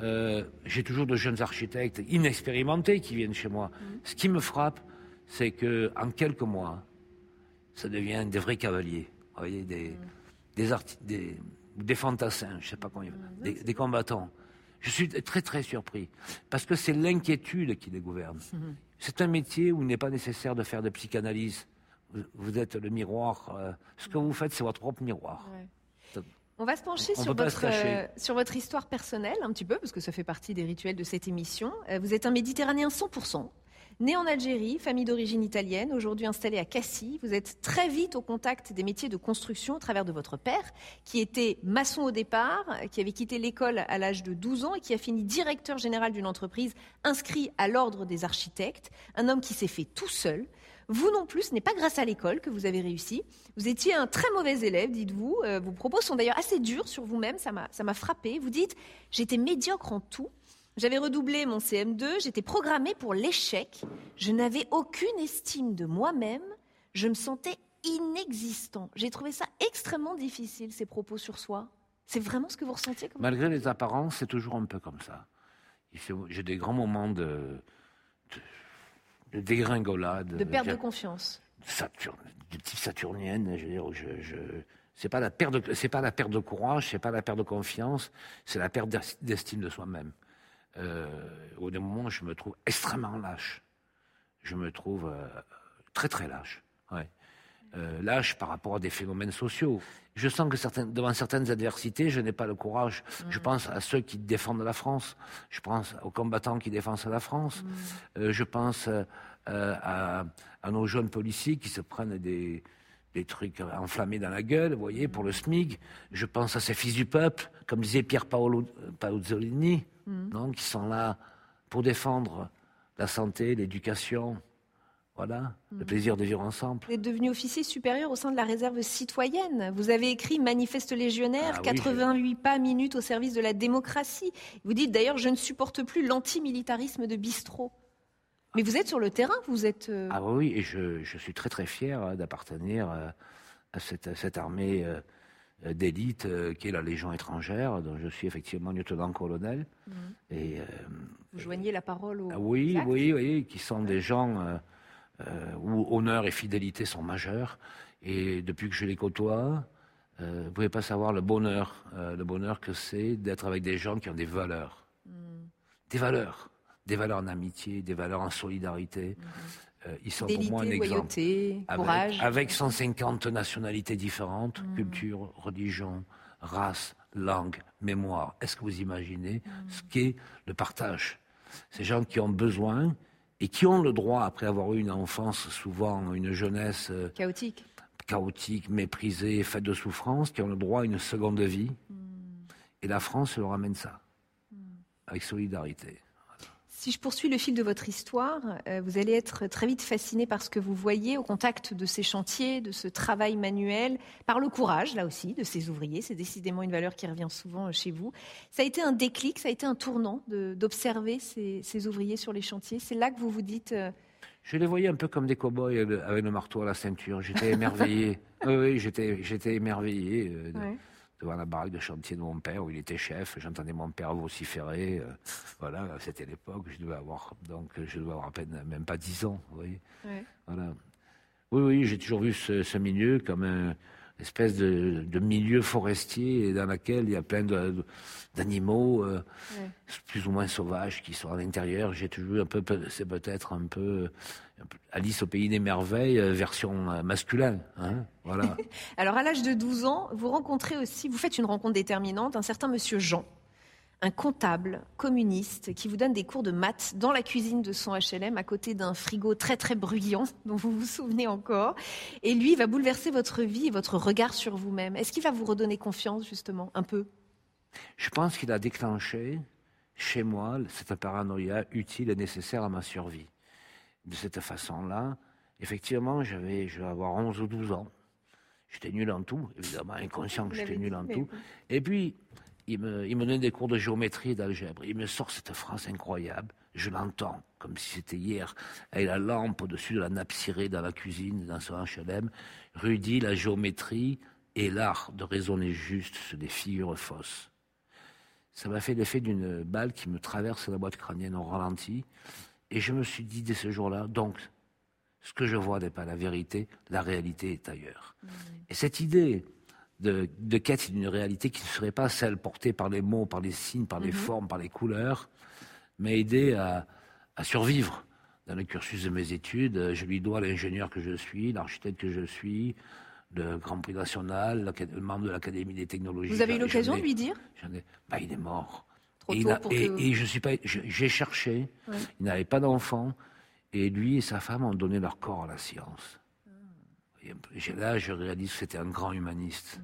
Euh, 0.00 0.44
j'ai 0.64 0.84
toujours 0.84 1.06
de 1.06 1.16
jeunes 1.16 1.42
architectes 1.42 2.00
inexpérimentés 2.08 3.00
qui 3.00 3.16
viennent 3.16 3.34
chez 3.34 3.48
moi. 3.48 3.70
Mhm. 3.72 3.98
Ce 4.04 4.14
qui 4.14 4.28
me 4.28 4.38
frappe, 4.38 4.78
c'est 5.28 5.50
que 5.52 5.92
en 5.96 6.10
quelques 6.10 6.42
mois, 6.42 6.82
ça 7.74 7.88
devient 7.88 8.26
des 8.26 8.38
vrais 8.40 8.56
cavaliers, 8.56 9.08
vous 9.34 9.38
voyez, 9.38 9.62
des, 9.62 9.90
Mhm. 9.90 9.96
des, 10.56 10.70
des, 11.02 11.36
des 11.76 11.94
fantassins, 11.94 12.58
je 12.60 12.70
sais 12.70 12.76
pas 12.76 12.88
comment, 12.88 13.04
ils- 13.04 13.12
Mhm. 13.12 13.42
des, 13.42 13.54
des 13.62 13.74
combattants. 13.74 14.28
Je 14.80 14.90
suis 14.90 15.08
très 15.08 15.42
très 15.42 15.62
surpris 15.62 16.08
parce 16.50 16.64
que 16.66 16.74
c'est 16.74 16.92
l'inquiétude 16.92 17.78
qui 17.78 17.90
les 17.90 18.00
gouverne. 18.00 18.38
Mhm. 18.52 18.74
C'est 18.98 19.20
un 19.20 19.26
métier 19.28 19.70
où 19.72 19.82
il 19.82 19.86
n'est 19.86 19.96
pas 19.96 20.10
nécessaire 20.10 20.54
de 20.56 20.62
faire 20.64 20.82
de 20.82 20.88
psychanalyse. 20.88 21.66
Vous, 22.12 22.22
vous 22.34 22.58
êtes 22.58 22.74
le 22.74 22.88
miroir. 22.88 23.54
euh, 23.56 23.72
ce 23.96 24.08
que 24.08 24.18
vous 24.18 24.32
faites, 24.32 24.52
c'est 24.52 24.64
votre 24.64 24.80
propre 24.80 25.02
miroir. 25.02 25.46
Ouais. 25.52 25.66
On 26.60 26.64
va 26.64 26.74
se 26.74 26.82
pencher 26.82 27.12
On 27.16 27.22
sur 27.22 27.34
votre, 27.36 27.64
euh, 27.66 28.06
sur 28.16 28.34
votre 28.34 28.56
histoire 28.56 28.86
personnelle 28.86 29.36
un 29.42 29.52
petit 29.52 29.64
peu, 29.64 29.78
parce 29.78 29.92
que 29.92 30.00
ça 30.00 30.10
fait 30.10 30.24
partie 30.24 30.54
des 30.54 30.64
rituels 30.64 30.96
de 30.96 31.04
cette 31.04 31.28
émission. 31.28 31.72
Euh, 31.88 32.00
vous 32.00 32.14
êtes 32.14 32.26
un 32.26 32.32
Méditerranéen 32.32 32.88
100%, 32.88 33.52
né 34.00 34.16
en 34.16 34.26
Algérie, 34.26 34.78
famille 34.78 35.04
d'origine 35.04 35.42
italienne, 35.42 35.92
aujourd'hui 35.92 36.26
installé 36.26 36.58
à 36.58 36.64
Cassis. 36.64 37.18
Vous 37.22 37.34
êtes 37.34 37.60
très 37.62 37.88
vite 37.88 38.14
au 38.14 38.20
contact 38.20 38.72
des 38.72 38.84
métiers 38.84 39.08
de 39.08 39.16
construction 39.16 39.76
au 39.76 39.78
travers 39.78 40.04
de 40.04 40.12
votre 40.12 40.36
père, 40.36 40.62
qui 41.04 41.20
était 41.20 41.58
maçon 41.64 42.02
au 42.02 42.10
départ, 42.12 42.64
qui 42.92 43.00
avait 43.00 43.12
quitté 43.12 43.38
l'école 43.38 43.84
à 43.88 43.98
l'âge 43.98 44.22
de 44.22 44.34
12 44.34 44.64
ans 44.64 44.74
et 44.74 44.80
qui 44.80 44.94
a 44.94 44.98
fini 44.98 45.24
directeur 45.24 45.78
général 45.78 46.12
d'une 46.12 46.26
entreprise 46.26 46.74
inscrit 47.02 47.50
à 47.58 47.66
l'ordre 47.66 48.04
des 48.04 48.24
architectes. 48.24 48.90
Un 49.16 49.28
homme 49.28 49.40
qui 49.40 49.54
s'est 49.54 49.66
fait 49.66 49.84
tout 49.84 50.08
seul. 50.08 50.46
Vous 50.90 51.10
non 51.10 51.26
plus, 51.26 51.42
ce 51.42 51.54
n'est 51.54 51.60
pas 51.60 51.74
grâce 51.74 51.98
à 51.98 52.04
l'école 52.04 52.40
que 52.40 52.50
vous 52.50 52.66
avez 52.66 52.80
réussi. 52.80 53.22
Vous 53.56 53.68
étiez 53.68 53.94
un 53.94 54.06
très 54.06 54.30
mauvais 54.32 54.60
élève, 54.60 54.90
dites-vous. 54.90 55.42
Euh, 55.44 55.60
vos 55.60 55.72
propos 55.72 56.00
sont 56.00 56.14
d'ailleurs 56.14 56.38
assez 56.38 56.60
durs 56.60 56.88
sur 56.88 57.04
vous-même, 57.04 57.36
ça 57.38 57.52
m'a 57.52 57.94
frappé. 57.94 58.38
Vous 58.38 58.48
dites 58.48 58.76
J'étais 59.10 59.36
médiocre 59.36 59.92
en 59.92 60.00
tout. 60.00 60.30
J'avais 60.78 60.98
redoublé 60.98 61.44
mon 61.44 61.58
CM2, 61.58 62.22
j'étais 62.22 62.40
programmé 62.42 62.94
pour 62.94 63.12
l'échec. 63.12 63.82
Je 64.16 64.30
n'avais 64.32 64.66
aucune 64.70 65.18
estime 65.18 65.74
de 65.74 65.84
moi-même. 65.84 66.42
Je 66.94 67.08
me 67.08 67.14
sentais 67.14 67.56
inexistant. 67.84 68.88
J'ai 68.94 69.10
trouvé 69.10 69.32
ça 69.32 69.44
extrêmement 69.66 70.14
difficile, 70.14 70.72
ces 70.72 70.86
propos 70.86 71.18
sur 71.18 71.38
soi. 71.38 71.68
C'est 72.06 72.20
vraiment 72.20 72.48
ce 72.48 72.56
que 72.56 72.64
vous 72.64 72.72
ressentiez 72.72 73.08
comme... 73.08 73.20
Malgré 73.20 73.48
les 73.48 73.66
apparences, 73.66 74.16
c'est 74.16 74.26
toujours 74.26 74.54
un 74.54 74.64
peu 74.66 74.78
comme 74.78 75.00
ça. 75.00 75.26
J'ai 76.28 76.42
des 76.44 76.56
grands 76.56 76.72
moments 76.72 77.08
de, 77.08 77.60
de, 78.30 78.40
de 79.32 79.40
dégringolade. 79.40 80.36
de 80.36 80.44
perte 80.44 80.68
de 80.68 80.74
confiance 80.76 81.42
Saturne, 81.64 82.16
de 82.52 82.56
type 82.58 82.78
saturnienne. 82.78 83.56
Je 83.56 83.64
veux 83.66 83.70
dire, 83.72 83.92
je, 83.92 84.20
je, 84.22 84.36
c'est 84.94 85.08
pas 85.08 85.18
la 85.20 85.30
perte 85.30 85.54
de, 85.54 85.74
c'est 85.74 85.88
pas 85.88 86.00
la 86.00 86.12
perte 86.12 86.30
de 86.30 86.38
courage, 86.38 86.88
c'est 86.90 86.98
pas 87.00 87.10
la 87.10 87.20
perte 87.20 87.38
de 87.38 87.42
confiance, 87.42 88.12
c'est 88.44 88.58
la 88.60 88.68
perte 88.68 88.88
d'es- 88.88 89.16
d'estime 89.22 89.60
de 89.60 89.68
soi-même. 89.68 90.12
Euh, 90.78 91.06
au 91.58 91.70
des 91.70 91.78
moments, 91.78 92.08
je 92.08 92.24
me 92.24 92.34
trouve 92.34 92.54
extrêmement 92.66 93.18
lâche. 93.18 93.62
Je 94.42 94.54
me 94.54 94.70
trouve 94.70 95.06
euh, 95.06 95.26
très 95.92 96.08
très 96.08 96.28
lâche. 96.28 96.62
Ouais. 96.90 97.08
Euh, 97.76 98.00
lâche 98.00 98.38
par 98.38 98.48
rapport 98.48 98.76
à 98.76 98.78
des 98.78 98.88
phénomènes 98.88 99.32
sociaux. 99.32 99.80
Je 100.14 100.28
sens 100.28 100.48
que 100.48 100.56
certaines, 100.56 100.92
devant 100.92 101.12
certaines 101.12 101.50
adversités, 101.50 102.08
je 102.08 102.20
n'ai 102.20 102.32
pas 102.32 102.46
le 102.46 102.54
courage. 102.54 103.04
Je 103.28 103.38
pense 103.38 103.68
à 103.68 103.80
ceux 103.80 104.00
qui 104.00 104.16
défendent 104.16 104.62
la 104.62 104.72
France. 104.72 105.16
Je 105.50 105.60
pense 105.60 105.94
aux 106.02 106.10
combattants 106.10 106.58
qui 106.58 106.70
défendent 106.70 107.04
la 107.04 107.20
France. 107.20 107.62
Euh, 108.16 108.32
je 108.32 108.42
pense 108.42 108.88
euh, 108.88 109.04
à, 109.46 110.24
à 110.62 110.70
nos 110.70 110.86
jeunes 110.86 111.10
policiers 111.10 111.56
qui 111.58 111.68
se 111.68 111.82
prennent 111.82 112.16
des, 112.16 112.64
des 113.18 113.24
trucs 113.24 113.60
enflammés 113.60 114.18
dans 114.18 114.28
la 114.28 114.42
gueule, 114.42 114.74
vous 114.74 114.80
voyez, 114.80 115.08
pour 115.08 115.24
le 115.24 115.32
SMIG. 115.32 115.78
Je 116.12 116.26
pense 116.26 116.54
à 116.54 116.60
ces 116.60 116.74
fils 116.74 116.94
du 116.94 117.04
peuple, 117.04 117.50
comme 117.66 117.80
disait 117.80 118.02
Pierre 118.02 118.26
Paolo 118.26 118.64
Paolini, 119.00 119.84
non, 120.06 120.52
qui 120.52 120.62
sont 120.62 120.86
là 120.86 121.18
pour 121.68 121.82
défendre 121.82 122.48
la 122.96 123.06
santé, 123.06 123.54
l'éducation, 123.54 124.36
voilà, 125.16 125.54
le 125.76 125.84
plaisir 125.84 126.16
de 126.16 126.24
vivre 126.24 126.40
ensemble. 126.40 126.80
Vous 126.86 126.94
êtes 126.94 127.02
devenu 127.02 127.28
officier 127.28 127.64
supérieur 127.64 128.10
au 128.12 128.16
sein 128.16 128.30
de 128.30 128.36
la 128.36 128.44
réserve 128.44 128.80
citoyenne. 128.82 129.72
Vous 129.74 129.90
avez 129.90 130.10
écrit 130.10 130.38
Manifeste 130.38 130.92
légionnaire, 130.92 131.54
Ah 131.56 131.60
oui, 131.62 131.76
88 131.76 132.34
pas 132.36 132.58
minutes 132.58 132.94
au 132.94 133.00
service 133.00 133.34
de 133.34 133.40
la 133.40 133.52
démocratie. 133.52 134.32
Vous 134.64 134.74
dites 134.74 134.92
d'ailleurs, 134.92 135.18
je 135.18 135.28
ne 135.28 135.36
supporte 135.36 135.82
plus 135.82 136.06
l'antimilitarisme 136.06 137.08
de 137.08 137.16
bistrot. 137.16 137.72
Mais 138.58 138.64
vous 138.64 138.76
êtes 138.76 138.88
sur 138.88 138.98
le 138.98 139.08
terrain, 139.08 139.36
vous 139.46 139.66
êtes. 139.66 139.88
euh, 139.88 140.08
Ah 140.10 140.20
oui, 140.20 140.52
et 140.56 140.62
je, 140.62 141.04
je 141.04 141.16
suis 141.16 141.32
très 141.32 141.48
très 141.48 141.64
fier 141.64 142.02
hein, 142.02 142.16
d'appartenir 142.16 142.90
euh, 142.90 143.08
à 143.72 143.78
cette, 143.78 144.08
à 144.08 144.16
cette 144.16 144.36
armée 144.36 144.84
euh, 144.84 145.00
d'élite 145.74 146.26
euh, 146.26 146.54
qui 146.54 146.66
est 146.66 146.72
la 146.72 146.82
Légion 146.82 147.12
étrangère, 147.12 147.80
dont 147.82 147.96
je 147.98 148.08
suis 148.08 148.26
effectivement 148.26 148.72
lieutenant-colonel. 148.72 149.64
Et 150.32 150.58
euh, 150.58 150.64
vous 151.32 151.38
joignez 151.38 151.70
la 151.70 151.82
parole 151.82 152.20
au. 152.20 152.30
ah 152.32 152.40
oui, 152.40 152.74
aux 152.74 152.78
actes. 152.80 152.88
oui, 152.88 153.12
oui, 153.12 153.44
qui 153.44 153.60
sont 153.60 153.80
des 153.84 154.00
gens 154.00 154.58
euh, 155.20 155.54
où 155.60 155.96
honneur 155.96 156.26
et 156.26 156.32
fidélité 156.32 156.84
sont 156.84 157.02
majeurs. 157.02 157.60
Et 158.02 158.42
depuis 158.42 158.68
que 158.68 158.74
je 158.74 158.86
les 158.86 158.96
côtoie, 158.96 159.68
vous 160.18 160.50
pouvez 160.50 160.68
pas 160.68 160.82
savoir 160.82 161.12
le 161.12 161.20
bonheur, 161.20 161.84
le 161.96 162.24
bonheur 162.24 162.58
que 162.58 162.72
c'est 162.72 163.14
d'être 163.16 163.46
avec 163.46 163.62
des 163.62 163.78
gens 163.78 164.00
qui 164.00 164.10
ont 164.10 164.14
des 164.14 164.26
valeurs, 164.26 164.84
des 165.90 165.98
valeurs, 165.98 166.50
des 166.88 166.96
valeurs 166.96 167.18
en 167.18 167.26
amitié, 167.26 167.82
des 167.82 167.94
valeurs 167.94 168.22
en 168.22 168.30
solidarité. 168.30 169.16
Euh, 169.86 169.94
ils 170.04 170.10
sont 170.12 170.26
pour 170.26 170.42
moi 170.44 170.62
un 170.62 170.70
exemple. 170.70 170.88
loyauté, 170.88 171.62
Avec, 171.68 171.80
courage. 171.84 172.20
avec 172.22 172.50
150 172.50 173.26
nationalités 173.26 173.94
différentes, 173.94 174.62
culture, 174.74 175.32
religion, 175.36 176.02
race, 176.40 176.96
langue, 177.14 177.62
mémoire. 177.82 178.36
Est-ce 178.40 178.56
que 178.56 178.62
vous 178.62 178.80
imaginez 178.80 179.42
ce 179.68 179.82
qu'est 179.90 180.16
le 180.46 180.54
partage? 180.54 181.18
Ces 181.70 181.84
gens 181.84 182.04
qui 182.04 182.20
ont 182.20 182.28
besoin 182.28 182.96
et 183.40 183.48
qui 183.48 183.66
ont 183.66 183.82
le 183.82 183.92
droit, 183.92 184.24
après 184.24 184.46
avoir 184.46 184.72
eu 184.72 184.80
une 184.80 184.90
enfance, 184.90 185.48
souvent 185.50 186.12
une 186.14 186.32
jeunesse 186.32 186.88
euh, 186.90 187.10
Chaotique. 187.10 187.64
chaotique, 188.06 188.68
méprisée, 188.70 189.42
faite 189.44 189.62
de 189.62 189.74
souffrance, 189.74 190.30
qui 190.30 190.40
ont 190.42 190.48
le 190.48 190.56
droit 190.56 190.80
à 190.82 190.84
une 190.86 190.98
seconde 190.98 191.40
vie. 191.40 191.70
Et 192.82 192.88
la 192.88 192.98
France 193.00 193.36
leur 193.36 193.52
amène 193.52 193.74
ça, 193.74 194.00
avec 195.06 195.22
solidarité. 195.22 196.00
Si 196.80 196.92
je 196.92 197.00
poursuis 197.00 197.28
le 197.28 197.38
fil 197.38 197.54
de 197.54 197.62
votre 197.64 197.88
histoire, 197.88 198.40
euh, 198.68 198.80
vous 198.84 198.98
allez 198.98 199.10
être 199.12 199.48
très 199.48 199.66
vite 199.66 199.82
fasciné 199.82 200.26
par 200.26 200.40
ce 200.42 200.48
que 200.48 200.60
vous 200.60 200.74
voyez 200.76 201.18
au 201.18 201.24
contact 201.24 201.74
de 201.74 201.86
ces 201.86 202.04
chantiers, 202.04 202.60
de 202.60 202.70
ce 202.70 202.86
travail 202.86 203.36
manuel, 203.36 203.98
par 204.26 204.38
le 204.38 204.48
courage, 204.48 204.94
là 204.94 205.04
aussi, 205.04 205.34
de 205.34 205.42
ces 205.42 205.70
ouvriers. 205.70 206.02
C'est 206.02 206.14
décidément 206.14 206.62
une 206.62 206.70
valeur 206.70 206.94
qui 206.94 207.08
revient 207.08 207.26
souvent 207.30 207.66
euh, 207.66 207.72
chez 207.72 207.90
vous. 207.90 208.12
Ça 208.52 208.62
a 208.62 208.64
été 208.64 208.80
un 208.80 208.92
déclic, 208.92 209.40
ça 209.40 209.48
a 209.48 209.50
été 209.50 209.66
un 209.66 209.74
tournant 209.74 210.22
d'observer 210.28 211.18
ces, 211.18 211.62
ces 211.64 211.88
ouvriers 211.88 212.16
sur 212.16 212.32
les 212.32 212.42
chantiers. 212.42 212.78
C'est 212.78 212.94
là 212.94 213.10
que 213.10 213.18
vous 213.18 213.28
vous 213.30 213.42
dites, 213.42 213.72
euh, 213.72 213.90
Je 214.44 214.56
les 214.56 214.66
voyais 214.66 214.86
un 214.86 214.94
peu 214.94 215.08
comme 215.08 215.26
des 215.26 215.34
cow-boys 215.34 215.80
avec 216.06 216.22
le- 216.24 216.30
marteau 216.30 216.62
à 216.62 216.64
la 216.66 216.74
ceinture. 216.74 217.20
J'étais 217.22 217.50
émerveillé. 217.54 218.20
oui, 218.46 218.78
j'étais, 218.78 219.18
émerveillé 219.52 220.28
de- 220.28 220.56
Ouais. 220.56 220.76
Devant 221.20 221.34
la 221.34 221.44
baraque 221.44 221.70
de 221.72 221.78
chantier 221.78 222.16
de 222.16 222.20
mon 222.22 222.38
père 222.40 222.64
où 222.64 222.70
il 222.70 222.76
était 222.78 222.96
chef. 222.98 223.36
J'entendais 223.38 223.72
mon 223.72 223.90
père 223.90 224.14
vociférer. 224.14 224.98
euh, 224.98 225.12
voilà, 225.60 225.88
c'était 226.00 226.24
l'époque. 226.26 226.66
Je 226.70 226.78
devais 226.78 226.94
avoir 226.96 227.34
donc 227.48 227.70
je 227.76 227.98
devais 227.98 228.10
avoir 228.12 228.26
à 228.28 228.30
peine 228.30 228.62
même 228.66 228.84
pas 228.84 228.96
10 228.96 229.24
ans. 229.24 229.40
Vous 229.50 229.56
voyez. 229.56 229.80
Ouais. 230.04 230.24
Voilà. 230.46 230.74
Oui, 231.50 231.62
oui, 231.62 231.84
j'ai 231.84 231.98
toujours 231.98 232.20
vu 232.20 232.32
ce, 232.32 232.62
ce 232.62 232.76
milieu 232.78 233.18
comme 233.20 233.42
un 233.42 233.74
espèce 234.20 234.56
de, 234.56 235.04
de 235.06 235.18
milieu 235.18 235.62
forestier 235.62 236.52
dans 236.52 236.66
lequel 236.66 237.04
il 237.04 237.10
y 237.12 237.16
a 237.16 237.22
plein 237.22 237.42
d'animaux 238.34 239.04
euh, 239.04 239.22
Ouais. 239.58 239.70
plus 240.06 240.26
ou 240.26 240.30
moins 240.30 240.46
sauvages 240.46 241.02
qui 241.02 241.14
sont 241.14 241.32
à 241.32 241.36
l'intérieur. 241.36 241.92
J'ai 241.94 242.08
toujours 242.08 242.42
un 242.42 242.46
peu, 242.46 242.62
c'est 242.90 243.06
peut-être 243.06 243.52
un 243.54 243.66
peu, 243.66 244.04
un 244.06 244.08
peu 244.08 244.10
Alice 244.90 245.22
au 245.22 245.26
pays 245.26 245.48
des 245.48 245.58
merveilles 245.58 246.18
euh, 246.18 246.32
version 246.32 246.90
euh, 246.90 247.02
masculin. 247.02 247.58
Hein 247.76 248.06
voilà. 248.24 248.56
Alors, 248.96 249.16
à 249.16 249.22
l'âge 249.22 249.42
de 249.42 249.52
12 249.52 249.84
ans, 249.84 250.08
vous 250.12 250.30
rencontrez 250.30 250.76
aussi, 250.76 251.08
vous 251.08 251.18
faites 251.18 251.38
une 251.38 251.44
rencontre 251.44 251.74
déterminante, 251.74 252.36
un 252.36 252.42
certain 252.42 252.68
monsieur 252.68 252.98
Jean, 252.98 253.24
un 254.00 254.10
comptable 254.10 254.82
communiste 254.96 255.74
qui 255.74 255.88
vous 255.88 255.96
donne 255.96 256.12
des 256.12 256.24
cours 256.24 256.42
de 256.42 256.52
maths 256.52 256.94
dans 256.96 257.12
la 257.12 257.22
cuisine 257.22 257.62
de 257.62 257.72
son 257.72 257.92
HLM 257.92 258.38
à 258.38 258.44
côté 258.44 258.74
d'un 258.74 258.94
frigo 258.94 259.34
très 259.34 259.56
très 259.56 259.74
bruyant 259.74 260.24
dont 260.46 260.56
vous 260.56 260.72
vous 260.72 260.86
souvenez 260.86 261.26
encore. 261.26 261.74
Et 262.22 262.34
lui, 262.34 262.52
il 262.52 262.58
va 262.58 262.66
bouleverser 262.66 263.10
votre 263.10 263.42
vie 263.42 263.66
et 263.66 263.70
votre 263.70 263.98
regard 263.98 264.32
sur 264.32 264.56
vous-même. 264.56 264.96
Est-ce 264.96 265.12
qu'il 265.12 265.22
va 265.22 265.32
vous 265.32 265.44
redonner 265.44 265.76
confiance, 265.76 266.26
justement, 266.26 266.70
un 266.74 266.82
peu? 266.82 267.06
Je 267.96 268.08
pense 268.08 268.38
qu'il 268.38 268.50
a 268.52 268.58
déclenché 268.58 269.40
chez 269.94 270.22
moi 270.22 270.58
cette 270.68 270.94
paranoïa 270.94 271.64
utile 271.72 272.08
et 272.08 272.16
nécessaire 272.16 272.62
à 272.62 272.68
ma 272.68 272.82
survie. 272.82 273.26
De 274.08 274.14
cette 274.14 274.40
façon-là, 274.40 275.18
effectivement, 275.60 276.24
j'avais, 276.24 276.66
je 276.66 276.80
vais 276.80 276.86
avoir 276.86 277.12
11 277.14 277.40
ou 277.40 277.46
12 277.46 277.72
ans. 277.72 277.86
J'étais 278.68 278.90
nul 278.90 279.10
en 279.10 279.22
tout, 279.22 279.50
évidemment, 279.58 279.94
inconscient 279.94 280.48
que 280.48 280.56
j'étais 280.56 280.76
nul 280.76 280.94
en 280.94 281.06
tout. 281.06 281.28
Et 281.68 281.80
puis, 281.80 282.16
il 282.66 282.78
me, 282.78 283.06
il 283.06 283.16
me 283.16 283.26
donne 283.26 283.40
des 283.40 283.50
cours 283.50 283.68
de 283.68 283.78
géométrie 283.78 284.30
et 284.30 284.34
d'algèbre. 284.34 284.84
Il 284.84 284.96
me 284.96 285.06
sort 285.06 285.30
cette 285.30 285.52
phrase 285.52 285.88
incroyable. 285.88 286.54
Je 286.74 286.90
l'entends, 286.90 287.42
comme 287.58 287.76
si 287.76 287.96
c'était 287.96 288.16
hier, 288.16 288.54
avec 288.92 289.06
la 289.06 289.18
lampe 289.18 289.60
au-dessus 289.62 289.94
de 289.94 290.00
la 290.00 290.08
nappe 290.08 290.32
cirée 290.32 290.68
dans 290.68 290.82
la 290.82 290.92
cuisine, 290.92 291.46
dans 291.46 291.60
son 291.60 291.82
HLM. 291.82 292.30
Rudy, 292.74 293.20
la 293.20 293.34
géométrie 293.34 294.20
et 294.54 294.70
l'art 294.70 295.12
de 295.12 295.24
raisonner 295.24 295.72
juste 295.72 296.14
sur 296.14 296.38
des 296.38 296.48
figures 296.48 296.98
fausses. 296.98 297.50
Ça 298.52 298.68
m'a 298.68 298.80
fait 298.80 298.94
l'effet 298.94 299.20
d'une 299.20 299.62
balle 299.62 299.92
qui 299.92 300.08
me 300.08 300.18
traverse 300.18 300.68
la 300.68 300.78
boîte 300.78 300.96
crânienne 300.96 301.36
au 301.36 301.44
ralenti. 301.44 302.04
Et 302.70 302.80
je 302.80 302.92
me 302.92 303.02
suis 303.02 303.24
dit 303.24 303.42
dès 303.42 303.54
ce 303.54 303.70
jour-là, 303.70 304.06
donc, 304.06 304.36
ce 305.20 305.32
que 305.32 305.46
je 305.46 305.56
vois 305.56 305.78
n'est 305.78 305.90
pas 305.90 306.04
la 306.04 306.16
vérité, 306.16 306.68
la 306.90 307.02
réalité 307.02 307.52
est 307.52 307.68
ailleurs. 307.68 308.14
Et 308.68 308.74
cette 308.74 309.00
idée 309.00 309.44
de, 310.00 310.28
de 310.38 310.58
quête 310.58 310.90
d'une 310.90 311.08
réalité 311.08 311.50
qui 311.50 311.62
ne 311.62 311.66
serait 311.68 311.92
pas 311.92 312.08
celle 312.08 312.36
portée 312.36 312.72
par 312.72 312.88
les 312.88 313.00
mots, 313.02 313.26
par 313.26 313.40
les 313.40 313.50
signes, 313.52 313.86
par 313.86 314.00
les 314.00 314.12
formes, 314.12 314.46
par 314.48 314.58
les 314.58 314.68
couleurs, 314.68 315.28
m'a 315.98 316.12
aidé 316.12 316.54
à, 316.54 316.86
à 317.36 317.44
survivre 317.44 318.04
dans 318.46 318.54
le 318.54 318.64
cursus 318.64 319.02
de 319.04 319.10
mes 319.10 319.32
études. 319.32 319.92
Je 319.94 320.04
lui 320.04 320.20
dois 320.20 320.40
l'ingénieur 320.40 320.88
que 320.88 321.00
je 321.00 321.16
suis, 321.16 321.52
l'architecte 321.52 322.00
que 322.00 322.10
je 322.10 322.24
suis, 322.24 322.76
le 323.34 323.58
Grand 323.58 323.78
Prix 323.80 323.92
national, 323.94 324.72
le 324.92 325.00
membre 325.00 325.26
de 325.26 325.30
l'Académie 325.30 325.74
des 325.74 325.86
technologies. 325.86 326.32
Vous 326.32 326.40
avez 326.42 326.56
eu 326.56 326.58
l'occasion 326.60 326.96
de 326.96 327.02
lui 327.02 327.14
dire? 327.14 327.34
ai- 327.74 327.84
bah, 328.08 328.18
il 328.20 328.32
est 328.32 328.36
mort. 328.36 328.86
Trop 329.28 329.34
et, 329.34 329.38
il 329.40 329.44
tôt 329.44 329.50
a- 329.50 329.56
pour 329.60 329.72
et- 329.72 329.88
que- 329.88 329.98
et 330.00 330.14
je 330.14 330.24
suis 330.24 330.40
pas, 330.40 330.52
j'ai 330.64 331.08
cherché. 331.08 331.68
Il 332.18 332.24
n'avait 332.24 332.44
pas 332.44 332.60
d'enfant. 332.60 333.12
Et 333.74 333.90
lui 333.90 334.16
et 334.16 334.20
sa 334.22 334.40
femme 334.40 334.64
ont 334.64 334.72
donné 334.74 334.98
leur 334.98 335.18
corps 335.18 335.44
à 335.44 335.46
la 335.46 335.58
science. 335.58 336.18
Et 337.22 337.72
là, 337.74 337.98
je 337.98 338.12
réalise 338.12 338.50
que 338.52 338.56
c'était 338.58 338.78
un 338.78 338.86
grand 338.86 339.12
humaniste. 339.12 339.80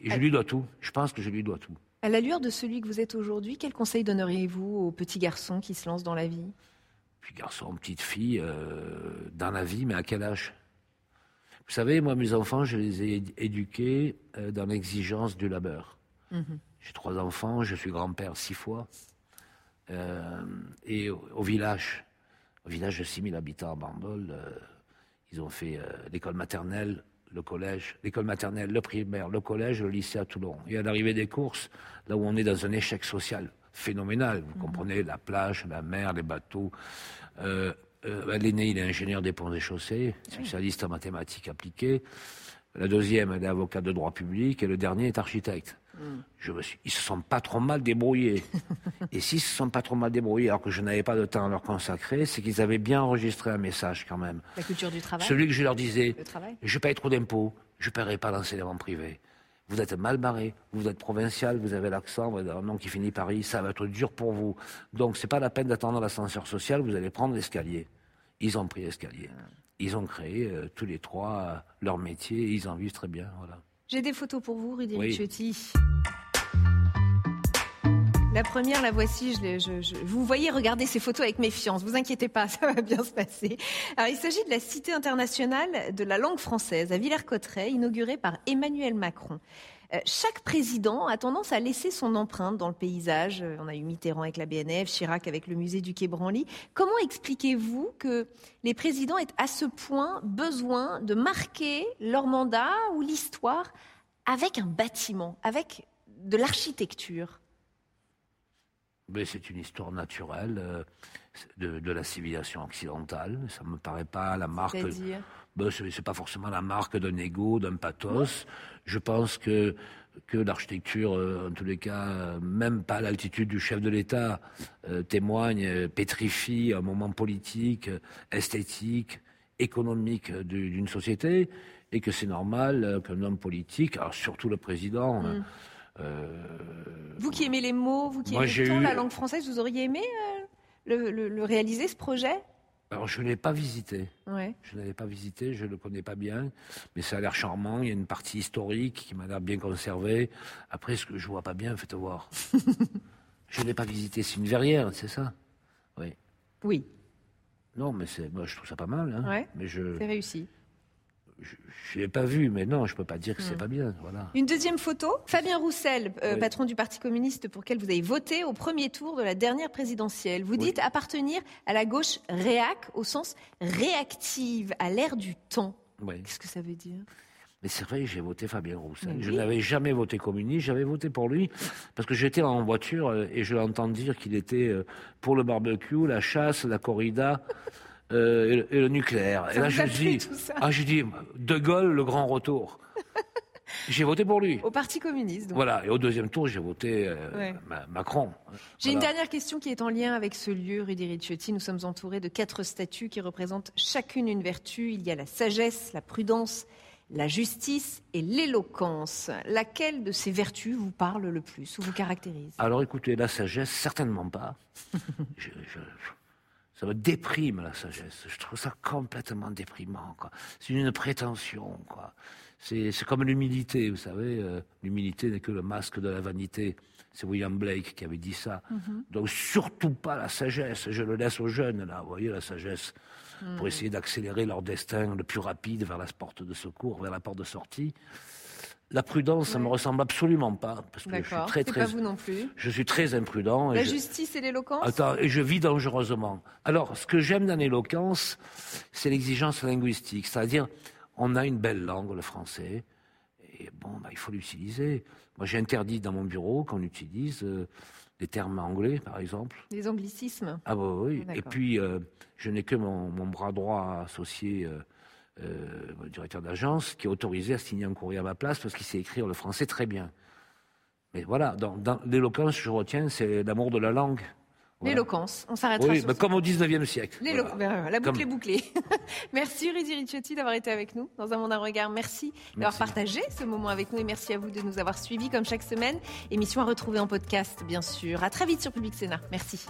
Et 0.00 0.10
je 0.10 0.16
lui 0.16 0.30
dois 0.30 0.44
tout. 0.44 0.64
Je 0.80 0.90
pense 0.90 1.12
que 1.12 1.20
je 1.20 1.28
lui 1.28 1.42
dois 1.42 1.58
tout. 1.58 1.74
À 2.00 2.08
la 2.08 2.20
lueur 2.20 2.40
de 2.40 2.48
celui 2.48 2.80
que 2.80 2.86
vous 2.86 3.00
êtes 3.00 3.14
aujourd'hui, 3.14 3.58
quel 3.58 3.74
conseil 3.74 4.04
donneriez-vous 4.04 4.76
aux 4.86 4.90
petits 4.92 5.18
garçons 5.18 5.60
qui 5.60 5.74
se 5.74 5.86
lancent 5.88 6.02
dans 6.04 6.14
la 6.14 6.26
vie? 6.26 6.52
Puis 7.20 7.34
garçon, 7.34 7.74
petite 7.74 8.00
fille, 8.00 8.38
euh, 8.40 9.12
dans 9.34 9.50
la 9.50 9.64
vie, 9.64 9.84
mais 9.84 9.94
à 9.94 10.02
quel 10.02 10.22
âge? 10.22 10.54
Vous 11.66 11.72
savez, 11.74 12.00
moi, 12.00 12.14
mes 12.14 12.32
enfants, 12.32 12.64
je 12.64 12.76
les 12.78 13.02
ai 13.02 13.20
éd- 13.20 13.32
éduqués 13.36 14.16
euh, 14.38 14.50
dans 14.52 14.66
l'exigence 14.66 15.36
du 15.36 15.48
labeur. 15.48 15.98
J'ai 16.86 16.92
trois 16.92 17.18
enfants, 17.18 17.64
je 17.64 17.74
suis 17.74 17.90
grand-père 17.90 18.36
six 18.36 18.54
fois. 18.54 18.86
Euh, 19.90 20.44
et 20.84 21.10
au, 21.10 21.20
au 21.34 21.42
village, 21.42 22.04
au 22.64 22.68
village 22.68 23.00
de 23.00 23.04
6000 23.04 23.34
habitants 23.34 23.72
à 23.72 23.74
Bandol, 23.74 24.28
euh, 24.30 24.50
ils 25.32 25.40
ont 25.40 25.48
fait 25.48 25.78
euh, 25.78 25.82
l'école 26.12 26.34
maternelle, 26.34 27.02
le 27.32 27.42
collège, 27.42 27.96
l'école 28.04 28.24
maternelle, 28.24 28.70
le 28.70 28.80
primaire, 28.80 29.28
le 29.28 29.40
collège, 29.40 29.82
le 29.82 29.88
lycée 29.88 30.20
à 30.20 30.24
Toulon. 30.24 30.58
Et 30.68 30.78
à 30.78 30.82
l'arrivée 30.82 31.12
des 31.12 31.26
courses, 31.26 31.70
là 32.06 32.16
où 32.16 32.24
on 32.24 32.36
est 32.36 32.44
dans 32.44 32.64
un 32.64 32.70
échec 32.70 33.04
social 33.04 33.50
phénoménal, 33.72 34.44
vous 34.46 34.60
comprenez, 34.60 35.02
la 35.02 35.18
plage, 35.18 35.66
la 35.68 35.82
mer, 35.82 36.12
les 36.12 36.22
bateaux. 36.22 36.70
Euh, 37.40 37.74
L'aîné, 38.38 38.68
il 38.68 38.78
est 38.78 38.88
ingénieur 38.88 39.20
des 39.20 39.32
ponts 39.32 39.52
et 39.52 39.58
chaussées, 39.58 40.14
spécialiste 40.30 40.84
en 40.84 40.88
mathématiques 40.88 41.48
appliquées. 41.48 42.04
La 42.76 42.86
deuxième, 42.86 43.32
elle 43.32 43.42
est 43.42 43.48
avocate 43.48 43.82
de 43.82 43.90
droit 43.90 44.12
public. 44.12 44.62
Et 44.62 44.68
le 44.68 44.76
dernier 44.76 45.08
est 45.08 45.18
architecte. 45.18 45.76
Je 46.38 46.52
me 46.52 46.62
suis... 46.62 46.78
Ils 46.84 46.90
se 46.90 47.00
sont 47.00 47.20
pas 47.20 47.40
trop 47.40 47.60
mal 47.60 47.82
débrouillés. 47.82 48.44
et 49.12 49.20
s'ils 49.20 49.40
se 49.40 49.54
sont 49.54 49.70
pas 49.70 49.82
trop 49.82 49.96
mal 49.96 50.10
débrouillés, 50.10 50.48
alors 50.48 50.60
que 50.60 50.70
je 50.70 50.82
n'avais 50.82 51.02
pas 51.02 51.16
de 51.16 51.24
temps 51.24 51.46
à 51.46 51.48
leur 51.48 51.62
consacrer, 51.62 52.26
c'est 52.26 52.42
qu'ils 52.42 52.60
avaient 52.60 52.78
bien 52.78 53.02
enregistré 53.02 53.50
un 53.50 53.58
message 53.58 54.06
quand 54.08 54.18
même. 54.18 54.40
La 54.56 54.62
culture 54.62 54.90
du 54.90 55.00
travail 55.00 55.26
Celui 55.26 55.46
que 55.46 55.52
je 55.52 55.62
leur 55.62 55.74
disais, 55.74 56.16
je 56.62 56.78
paye 56.78 56.94
trop 56.94 57.08
d'impôts, 57.08 57.54
je 57.78 57.88
ne 57.88 57.92
paierai 57.92 58.18
pas 58.18 58.30
l'enseignement 58.30 58.76
privé. 58.76 59.20
Vous 59.68 59.80
êtes 59.80 59.94
mal 59.94 60.16
barré, 60.16 60.54
vous 60.72 60.86
êtes 60.86 60.98
provincial, 60.98 61.58
vous 61.58 61.72
avez 61.72 61.90
l'accent, 61.90 62.30
vous 62.30 62.38
avez 62.38 62.50
un 62.50 62.62
nom 62.62 62.76
qui 62.76 62.88
finit 62.88 63.10
par 63.10 63.32
I, 63.32 63.42
ça 63.42 63.62
va 63.62 63.70
être 63.70 63.86
dur 63.86 64.12
pour 64.12 64.32
vous. 64.32 64.54
Donc 64.92 65.16
c'est 65.16 65.26
pas 65.26 65.40
la 65.40 65.50
peine 65.50 65.66
d'attendre 65.66 66.00
l'ascenseur 66.00 66.46
social, 66.46 66.82
vous 66.82 66.94
allez 66.94 67.10
prendre 67.10 67.34
l'escalier. 67.34 67.88
Ils 68.38 68.58
ont 68.58 68.68
pris 68.68 68.82
l'escalier. 68.82 69.28
Ils 69.78 69.96
ont 69.96 70.06
créé 70.06 70.50
euh, 70.50 70.68
tous 70.74 70.86
les 70.86 70.98
trois 70.98 71.40
euh, 71.40 71.56
leur 71.80 71.98
métier 71.98 72.38
et 72.38 72.52
ils 72.52 72.68
en 72.68 72.76
vivent 72.76 72.92
très 72.92 73.08
bien. 73.08 73.28
Voilà. 73.38 73.60
J'ai 73.88 74.02
des 74.02 74.12
photos 74.12 74.42
pour 74.42 74.56
vous, 74.56 74.74
Rudy 74.74 74.96
Oui. 74.96 75.12
La 78.34 78.42
première, 78.42 78.82
la 78.82 78.90
voici. 78.90 79.32
Je, 79.34 79.40
l'ai- 79.40 79.60
je- 79.60 79.80
je- 79.80 79.94
vous 80.04 80.24
voyez 80.24 80.50
regarder 80.50 80.86
ces 80.86 80.98
photos 80.98 81.20
avec 81.22 81.38
méfiance. 81.38 81.84
Vous 81.84 81.94
inquiétez 81.96 82.28
pas, 82.28 82.48
ça 82.48 82.72
va 82.72 82.82
bien 82.82 83.02
se 83.04 83.12
passer. 83.12 83.56
Alors, 83.96 84.10
il 84.10 84.16
s'agit 84.16 84.42
de 84.44 84.50
la 84.50 84.58
Cité 84.60 84.92
internationale 84.92 85.94
de 85.94 86.04
la 86.04 86.18
langue 86.18 86.38
française 86.38 86.90
à 86.92 86.98
Villers-Cotterêts, 86.98 87.70
inaugurée 87.70 88.16
par 88.16 88.38
Emmanuel 88.46 88.94
Macron. 88.94 89.38
Euh, 89.94 90.00
chaque 90.04 90.40
président 90.40 91.06
a 91.06 91.16
tendance 91.16 91.52
à 91.52 91.60
laisser 91.60 91.90
son 91.90 92.14
empreinte 92.14 92.56
dans 92.56 92.68
le 92.68 92.74
paysage. 92.74 93.42
Euh, 93.42 93.56
On 93.60 93.68
a 93.68 93.74
eu 93.74 93.82
Mitterrand 93.82 94.22
avec 94.22 94.36
la 94.36 94.46
BNF, 94.46 94.88
Chirac 94.88 95.28
avec 95.28 95.46
le 95.46 95.54
musée 95.54 95.80
du 95.80 95.94
Quai 95.94 96.08
Branly. 96.08 96.46
Comment 96.74 96.98
expliquez-vous 97.02 97.94
que 97.98 98.28
les 98.64 98.74
présidents 98.74 99.18
aient 99.18 99.26
à 99.38 99.46
ce 99.46 99.64
point 99.64 100.20
besoin 100.24 101.00
de 101.00 101.14
marquer 101.14 101.86
leur 102.00 102.26
mandat 102.26 102.70
ou 102.94 103.00
l'histoire 103.00 103.64
avec 104.24 104.58
un 104.58 104.66
bâtiment, 104.66 105.38
avec 105.42 105.86
de 106.06 106.36
l'architecture? 106.36 107.40
Mais 109.08 109.24
c'est 109.24 109.50
une 109.50 109.58
histoire 109.58 109.92
naturelle 109.92 110.58
euh, 110.58 110.84
de, 111.58 111.78
de 111.78 111.92
la 111.92 112.02
civilisation 112.02 112.64
occidentale. 112.64 113.38
Ça 113.48 113.62
me 113.62 113.76
paraît 113.76 114.04
pas 114.04 114.36
la 114.36 114.48
marque. 114.48 114.76
Ben, 115.56 115.70
c'est 115.70 115.90
c'est 115.90 116.02
pas 116.04 116.14
forcément 116.14 116.48
la 116.48 116.60
marque 116.60 116.96
d'un 116.98 117.16
ego, 117.16 117.58
d'un 117.58 117.76
pathos. 117.76 118.46
Je 118.84 118.98
pense 118.98 119.38
que 119.38 119.74
que 120.26 120.38
l'architecture, 120.38 121.14
euh, 121.14 121.48
en 121.48 121.52
tous 121.52 121.64
les 121.64 121.76
cas, 121.76 122.06
euh, 122.06 122.40
même 122.40 122.82
pas 122.84 123.02
l'altitude 123.02 123.48
du 123.50 123.60
chef 123.60 123.80
de 123.82 123.90
l'État, 123.90 124.40
euh, 124.88 125.02
témoigne, 125.02 125.88
pétrifie 125.88 126.72
un 126.74 126.80
moment 126.80 127.10
politique, 127.10 127.90
esthétique, 128.32 129.20
économique 129.58 130.32
du- 130.32 130.70
d'une 130.70 130.88
société, 130.88 131.50
et 131.92 132.00
que 132.00 132.10
c'est 132.12 132.26
normal 132.26 133.00
qu'un 133.06 133.20
homme 133.22 133.36
politique, 133.38 133.96
alors 133.98 134.14
surtout 134.14 134.48
le 134.48 134.56
président, 134.56 135.22
Mm. 135.22 135.44
euh, 136.00 136.46
Vous 137.18 137.30
qui 137.30 137.44
aimez 137.44 137.60
les 137.60 137.72
mots, 137.74 138.08
vous 138.10 138.22
qui 138.22 138.34
aimez 138.36 138.46
tant 138.68 138.80
eu- 138.80 138.82
la 138.82 138.94
langue 138.94 139.10
française, 139.12 139.46
vous 139.48 139.58
auriez 139.58 139.84
aimé 139.84 140.00
euh, 140.02 140.96
le, 140.96 141.10
le- 141.10 141.28
le 141.28 141.44
réaliser, 141.44 141.88
ce 141.88 141.96
projet? 141.96 142.34
Alors 142.90 143.08
je 143.08 143.20
ne 143.20 143.26
l'ai 143.28 143.36
pas 143.36 143.52
visité. 143.52 144.08
ouais. 144.28 144.54
Je 144.62 144.74
ne 144.76 144.80
l'avais 144.80 144.94
pas 144.94 145.06
visité, 145.06 145.54
je 145.54 145.64
ne 145.64 145.70
le 145.70 145.76
connais 145.76 146.02
pas 146.02 146.14
bien, 146.14 146.50
mais 146.94 147.02
ça 147.02 147.16
a 147.16 147.20
l'air 147.20 147.34
charmant. 147.34 147.80
Il 147.82 147.88
y 147.88 147.90
a 147.90 147.94
une 147.94 148.06
partie 148.06 148.38
historique 148.38 148.94
qui 148.94 149.14
m'a 149.14 149.26
l'air 149.26 149.40
bien 149.40 149.58
conservée. 149.58 150.30
Après, 150.70 150.96
ce 150.96 151.04
que 151.06 151.18
je 151.18 151.26
vois 151.26 151.42
pas 151.42 151.54
bien, 151.54 151.76
faites 151.76 151.94
voir. 151.94 152.30
je 153.48 153.60
ne 153.62 153.66
l'ai 153.66 153.74
pas 153.74 153.84
visité, 153.84 154.22
c'est 154.22 154.36
une 154.36 154.46
verrière, 154.46 154.90
c'est 154.92 155.08
ça? 155.08 155.32
Oui. 155.98 156.12
Oui, 156.64 156.86
Non, 157.76 157.92
mais 157.92 158.06
c'est, 158.06 158.32
moi, 158.32 158.46
je 158.46 158.56
trouve 158.56 158.68
ça 158.68 158.76
pas 158.76 158.86
mal. 158.86 159.12
Hein. 159.14 159.28
Ouais. 159.28 159.48
Mais 159.54 159.66
je 159.66 159.98
c'est 159.98 160.06
réussi. 160.06 160.48
Je 161.40 161.98
l'ai 161.98 162.08
pas 162.08 162.24
vu, 162.24 162.50
mais 162.50 162.66
non, 162.66 162.86
je 162.86 162.94
peux 162.94 163.04
pas 163.04 163.18
dire 163.18 163.36
que 163.36 163.42
c'est 163.42 163.56
pas 163.56 163.68
bien. 163.68 163.94
Voilà. 164.00 164.30
Une 164.34 164.46
deuxième 164.46 164.78
photo, 164.78 165.08
Fabien 165.26 165.58
Roussel, 165.58 166.12
euh, 166.22 166.34
Oui. 166.34 166.40
patron 166.40 166.64
du 166.64 166.74
Parti 166.74 166.98
communiste 166.98 167.48
pour 167.48 167.62
lequel 167.62 167.78
vous 167.78 167.84
avez 167.84 168.00
voté 168.00 168.44
au 168.44 168.52
premier 168.52 168.90
tour 168.90 169.16
de 169.16 169.22
la 169.22 169.34
dernière 169.34 169.70
présidentielle. 169.70 170.44
Vous 170.44 170.56
dites 170.56 170.78
appartenir 170.78 171.40
à 171.66 171.72
la 171.72 171.84
gauche 171.84 172.18
réac 172.28 172.78
au 172.94 173.04
sens 173.04 173.34
réactive, 173.60 174.72
à 174.78 174.90
l'ère 174.90 175.16
du 175.16 175.34
temps. 175.48 175.74
Oui. 176.02 176.22
Qu'est-ce 176.22 176.38
que 176.38 176.48
ça 176.48 176.60
veut 176.60 176.74
dire? 176.74 177.02
Mais 177.62 177.68
c'est 177.70 177.84
vrai, 177.84 178.04
j'ai 178.04 178.20
voté 178.20 178.46
Fabien 178.46 178.76
Roussel. 178.78 179.16
Je 179.20 179.30
n'avais 179.30 179.60
jamais 179.60 179.92
voté 179.92 180.18
communiste, 180.18 180.66
j'avais 180.66 180.84
voté 180.84 181.08
pour 181.08 181.28
lui 181.28 181.50
parce 181.94 182.06
que 182.06 182.14
j'étais 182.14 182.42
en 182.42 182.62
voiture 182.62 183.08
euh, 183.08 183.26
et 183.32 183.44
je 183.44 183.54
l'entends 183.54 183.88
dire 183.88 184.16
qu'il 184.16 184.34
était 184.34 184.68
euh, 184.68 184.84
pour 185.20 185.34
le 185.36 185.42
barbecue, 185.42 186.06
la 186.06 186.20
chasse, 186.20 186.64
la 186.64 186.78
corrida 186.78 187.42
euh, 188.12 188.50
et, 188.50 188.56
le, 188.56 188.74
et 188.74 188.80
le 188.80 188.88
nucléaire. 188.88 189.48
et 189.54 189.58
là, 189.58 189.68
je 189.68 189.82
dis, 189.84 190.18
ah, 190.60 190.70
je 190.70 190.82
dis, 190.82 191.02
De 191.36 191.58
Gaulle, 191.58 191.92
le 191.92 192.04
grand 192.04 192.26
retour. 192.26 192.78
j'ai 193.88 194.04
voté 194.04 194.24
pour 194.24 194.40
lui. 194.40 194.60
Au 194.62 194.70
Parti 194.70 194.98
communiste. 195.00 195.48
donc. 195.48 195.56
Voilà. 195.56 195.84
Et 195.84 195.88
au 195.88 195.98
deuxième 195.98 196.28
tour, 196.28 196.46
j'ai 196.46 196.60
voté 196.60 197.08
euh, 197.08 197.16
Ouais. 197.36 197.54
Ma- 197.68 197.86
Macron. 197.88 198.32
J'ai 198.78 198.92
une 198.92 198.98
dernière 199.00 199.28
question 199.28 199.58
qui 199.58 199.70
est 199.70 199.82
en 199.82 199.88
lien 199.88 200.14
avec 200.14 200.34
ce 200.34 200.50
lieu, 200.50 200.82
Rudy 200.82 201.06
Ricciotti. 201.08 201.52
Nous 201.52 201.60
sommes 201.60 201.80
entourés 201.82 202.20
de 202.20 202.28
quatre 202.28 202.62
statues 202.62 203.08
qui 203.08 203.20
représentent 203.20 203.72
chacune 203.76 204.28
une 204.28 204.42
vertu. 204.42 204.92
Il 204.92 205.02
y 205.02 205.10
a 205.10 205.14
la 205.16 205.26
sagesse, 205.26 205.92
la 205.92 206.00
prudence, 206.00 206.66
la 207.10 207.28
justice 207.28 208.02
et 208.14 208.22
l'éloquence. 208.22 209.30
Laquelle 209.46 210.04
de 210.04 210.12
ces 210.12 210.30
vertus 210.30 210.76
vous 210.76 210.90
parle 210.92 211.26
le 211.28 211.40
plus 211.40 211.78
ou 211.78 211.82
vous 211.82 211.92
caractérise? 211.92 212.54
Alors 212.58 212.82
écoutez, 212.82 213.14
la 213.16 213.28
sagesse, 213.28 213.70
certainement 213.70 214.28
pas. 214.28 214.54
Je- 215.36 215.50
je- 215.50 215.78
ça 216.76 216.86
me 216.86 216.94
déprime 216.94 217.62
la 217.62 217.72
sagesse. 217.74 218.24
Je 218.28 218.38
trouve 218.38 218.58
ça 218.58 218.74
complètement 218.82 219.50
déprimant. 219.50 220.16
C'est 220.60 220.74
une 220.74 220.92
prétention. 220.92 221.78
quoi. 221.88 222.14
C'est 222.58 223.04
comme 223.06 223.24
l'humilité, 223.24 223.90
vous 223.90 223.96
savez. 223.96 224.40
euh, 224.42 224.60
l'humilité 224.82 225.30
n'est 225.30 225.40
que 225.40 225.52
le 225.52 225.62
masque 225.62 226.00
de 226.00 226.08
la 226.08 226.20
vanité. 226.20 226.76
C'est 227.12 227.26
William 227.26 227.56
Blake 227.56 227.94
qui 227.94 228.04
avait 228.04 228.18
dit 228.18 228.34
ça. 228.34 228.62
Donc 229.10 229.28
surtout 229.30 229.90
pas 229.94 230.16
la 230.16 230.28
sagesse. 230.28 230.90
Je 230.90 231.02
le 231.02 231.16
laisse 231.16 231.40
aux 231.40 231.48
jeunes, 231.48 231.84
là. 231.84 232.02
Vous 232.02 232.08
voyez, 232.08 232.28
la 232.28 232.40
sagesse. 232.42 232.92
Pour 233.58 233.68
essayer 233.68 233.90
d'accélérer 233.90 234.46
leur 234.46 234.62
destin 234.62 235.14
le 235.14 235.22
plus 235.24 235.40
rapide 235.40 235.84
vers 235.84 235.98
la 235.98 236.06
porte 236.06 236.42
de 236.42 236.54
secours, 236.54 237.00
vers 237.02 237.10
la 237.10 237.20
porte 237.20 237.36
de 237.38 237.44
sortie. 237.44 237.92
La 238.92 239.02
prudence, 239.02 239.48
ça 239.48 239.58
me 239.58 239.66
ressemble 239.66 240.00
absolument 240.00 240.54
pas. 240.54 240.84
Parce 240.92 241.04
que 241.06 241.16
je 241.22 241.26
suis 241.26 241.36
très, 241.48 241.64
très, 241.64 241.80
pas 241.80 241.86
vous 241.86 242.00
non 242.00 242.14
plus. 242.14 242.48
je 242.54 242.70
suis 242.70 242.84
très 242.84 243.14
imprudent. 243.14 243.72
et 243.72 243.76
La 243.76 243.82
je- 243.84 243.90
justice 243.90 244.36
et 244.36 244.40
l'éloquence 244.40 244.86
Attends, 244.86 245.16
et 245.16 245.28
je 245.28 245.40
vis 245.40 245.58
dangereusement. 245.58 246.40
Alors, 246.64 246.96
ce 246.96 247.04
que 247.06 247.18
j'aime 247.18 247.46
dans 247.46 247.56
l'éloquence, 247.58 248.38
c'est 248.92 249.10
l'exigence 249.10 249.62
linguistique. 249.64 250.26
C'est-à-dire, 250.28 250.68
on 251.16 251.34
a 251.34 251.46
une 251.46 251.58
belle 251.58 251.84
langue, 251.84 252.14
le 252.14 252.22
français, 252.22 252.84
et 253.58 253.70
bon, 253.80 253.90
bah, 254.00 254.08
il 254.12 254.18
faut 254.18 254.30
l'utiliser. 254.30 255.02
Moi, 255.36 255.46
j'ai 255.46 255.58
interdit 255.58 255.98
dans 256.00 256.12
mon 256.12 256.24
bureau 256.24 256.62
qu'on 256.62 256.82
utilise 256.82 257.42
euh, 257.42 257.66
des 258.20 258.28
termes 258.28 258.58
anglais, 258.60 259.00
par 259.00 259.18
exemple. 259.18 259.66
Les 259.72 259.88
anglicismes 259.88 260.60
Ah 260.64 260.76
bah 260.76 260.92
oui. 260.94 261.20
D'accord. 261.24 261.34
Et 261.36 261.42
puis, 261.42 261.80
euh, 261.80 261.98
je 262.36 262.50
n'ai 262.50 262.62
que 262.62 262.76
mon, 262.76 263.08
mon 263.10 263.26
bras 263.26 263.50
droit 263.50 264.02
associé, 264.04 264.64
euh, 264.64 264.78
euh, 265.42 265.92
directeur 266.12 266.40
d'agence, 266.42 266.94
qui 266.94 267.06
est 267.06 267.10
autorisé 267.10 267.54
à 267.54 267.58
signer 267.58 267.84
un 267.84 267.94
courrier 267.94 268.18
à 268.18 268.22
ma 268.22 268.34
place 268.34 268.58
parce 268.58 268.74
qu'il 268.74 268.86
sait 268.86 268.98
écrire 268.98 269.26
le 269.26 269.34
français 269.34 269.66
très 269.66 269.86
bien. 269.86 270.10
Mais 271.14 271.22
voilà, 271.24 271.50
dans, 271.56 271.76
dans 271.76 271.98
l'éloquence, 272.06 272.56
je 272.56 272.70
retiens, 272.70 273.08
c'est 273.08 273.42
l'amour 273.42 273.70
de 273.70 273.78
la 273.78 273.90
langue. 273.90 274.20
Voilà. 274.80 274.94
L'éloquence. 274.94 275.46
On 275.48 275.56
s'arrêtera 275.56 275.88
Oui, 275.88 276.00
sur 276.00 276.08
mais 276.08 276.12
ce 276.14 276.18
comme 276.18 276.34
au 276.34 276.42
19e 276.42 276.84
siècle. 276.84 277.18
Voilà. 277.22 277.42
ben, 277.54 277.88
la 277.88 277.98
boucle 277.98 278.12
Comme- 278.12 278.20
est 278.20 278.24
bouclée. 278.26 278.62
merci 279.32 279.70
Rudy 279.72 279.94
Ricciotti 279.94 280.34
d'avoir 280.34 280.52
été 280.54 280.70
avec 280.70 280.94
nous 280.94 281.08
dans 281.16 281.32
un 281.32 281.38
monde 281.38 281.52
à 281.52 281.56
regard. 281.58 281.88
Merci 281.88 282.32
d'avoir 282.54 282.72
Merci. 282.72 282.78
partagé 282.78 283.20
ce 283.30 283.44
moment 283.44 283.68
avec 283.70 283.90
nous 283.92 283.98
et 283.98 284.04
merci 284.04 284.34
à 284.34 284.38
vous 284.38 284.50
de 284.50 284.60
nous 284.60 284.78
avoir 284.78 284.98
suivis 284.98 285.30
comme 285.30 285.46
chaque 285.46 285.62
semaine. 285.62 285.98
Émission 286.30 286.60
à 286.60 286.64
retrouver 286.66 286.98
en 286.98 287.06
podcast, 287.06 287.64
bien 287.66 287.80
sûr. 287.80 288.22
À 288.22 288.28
très 288.28 288.44
vite 288.44 288.60
sur 288.60 288.70
Public 288.72 288.92
Sénat. 288.92 289.20
Merci. 289.30 289.64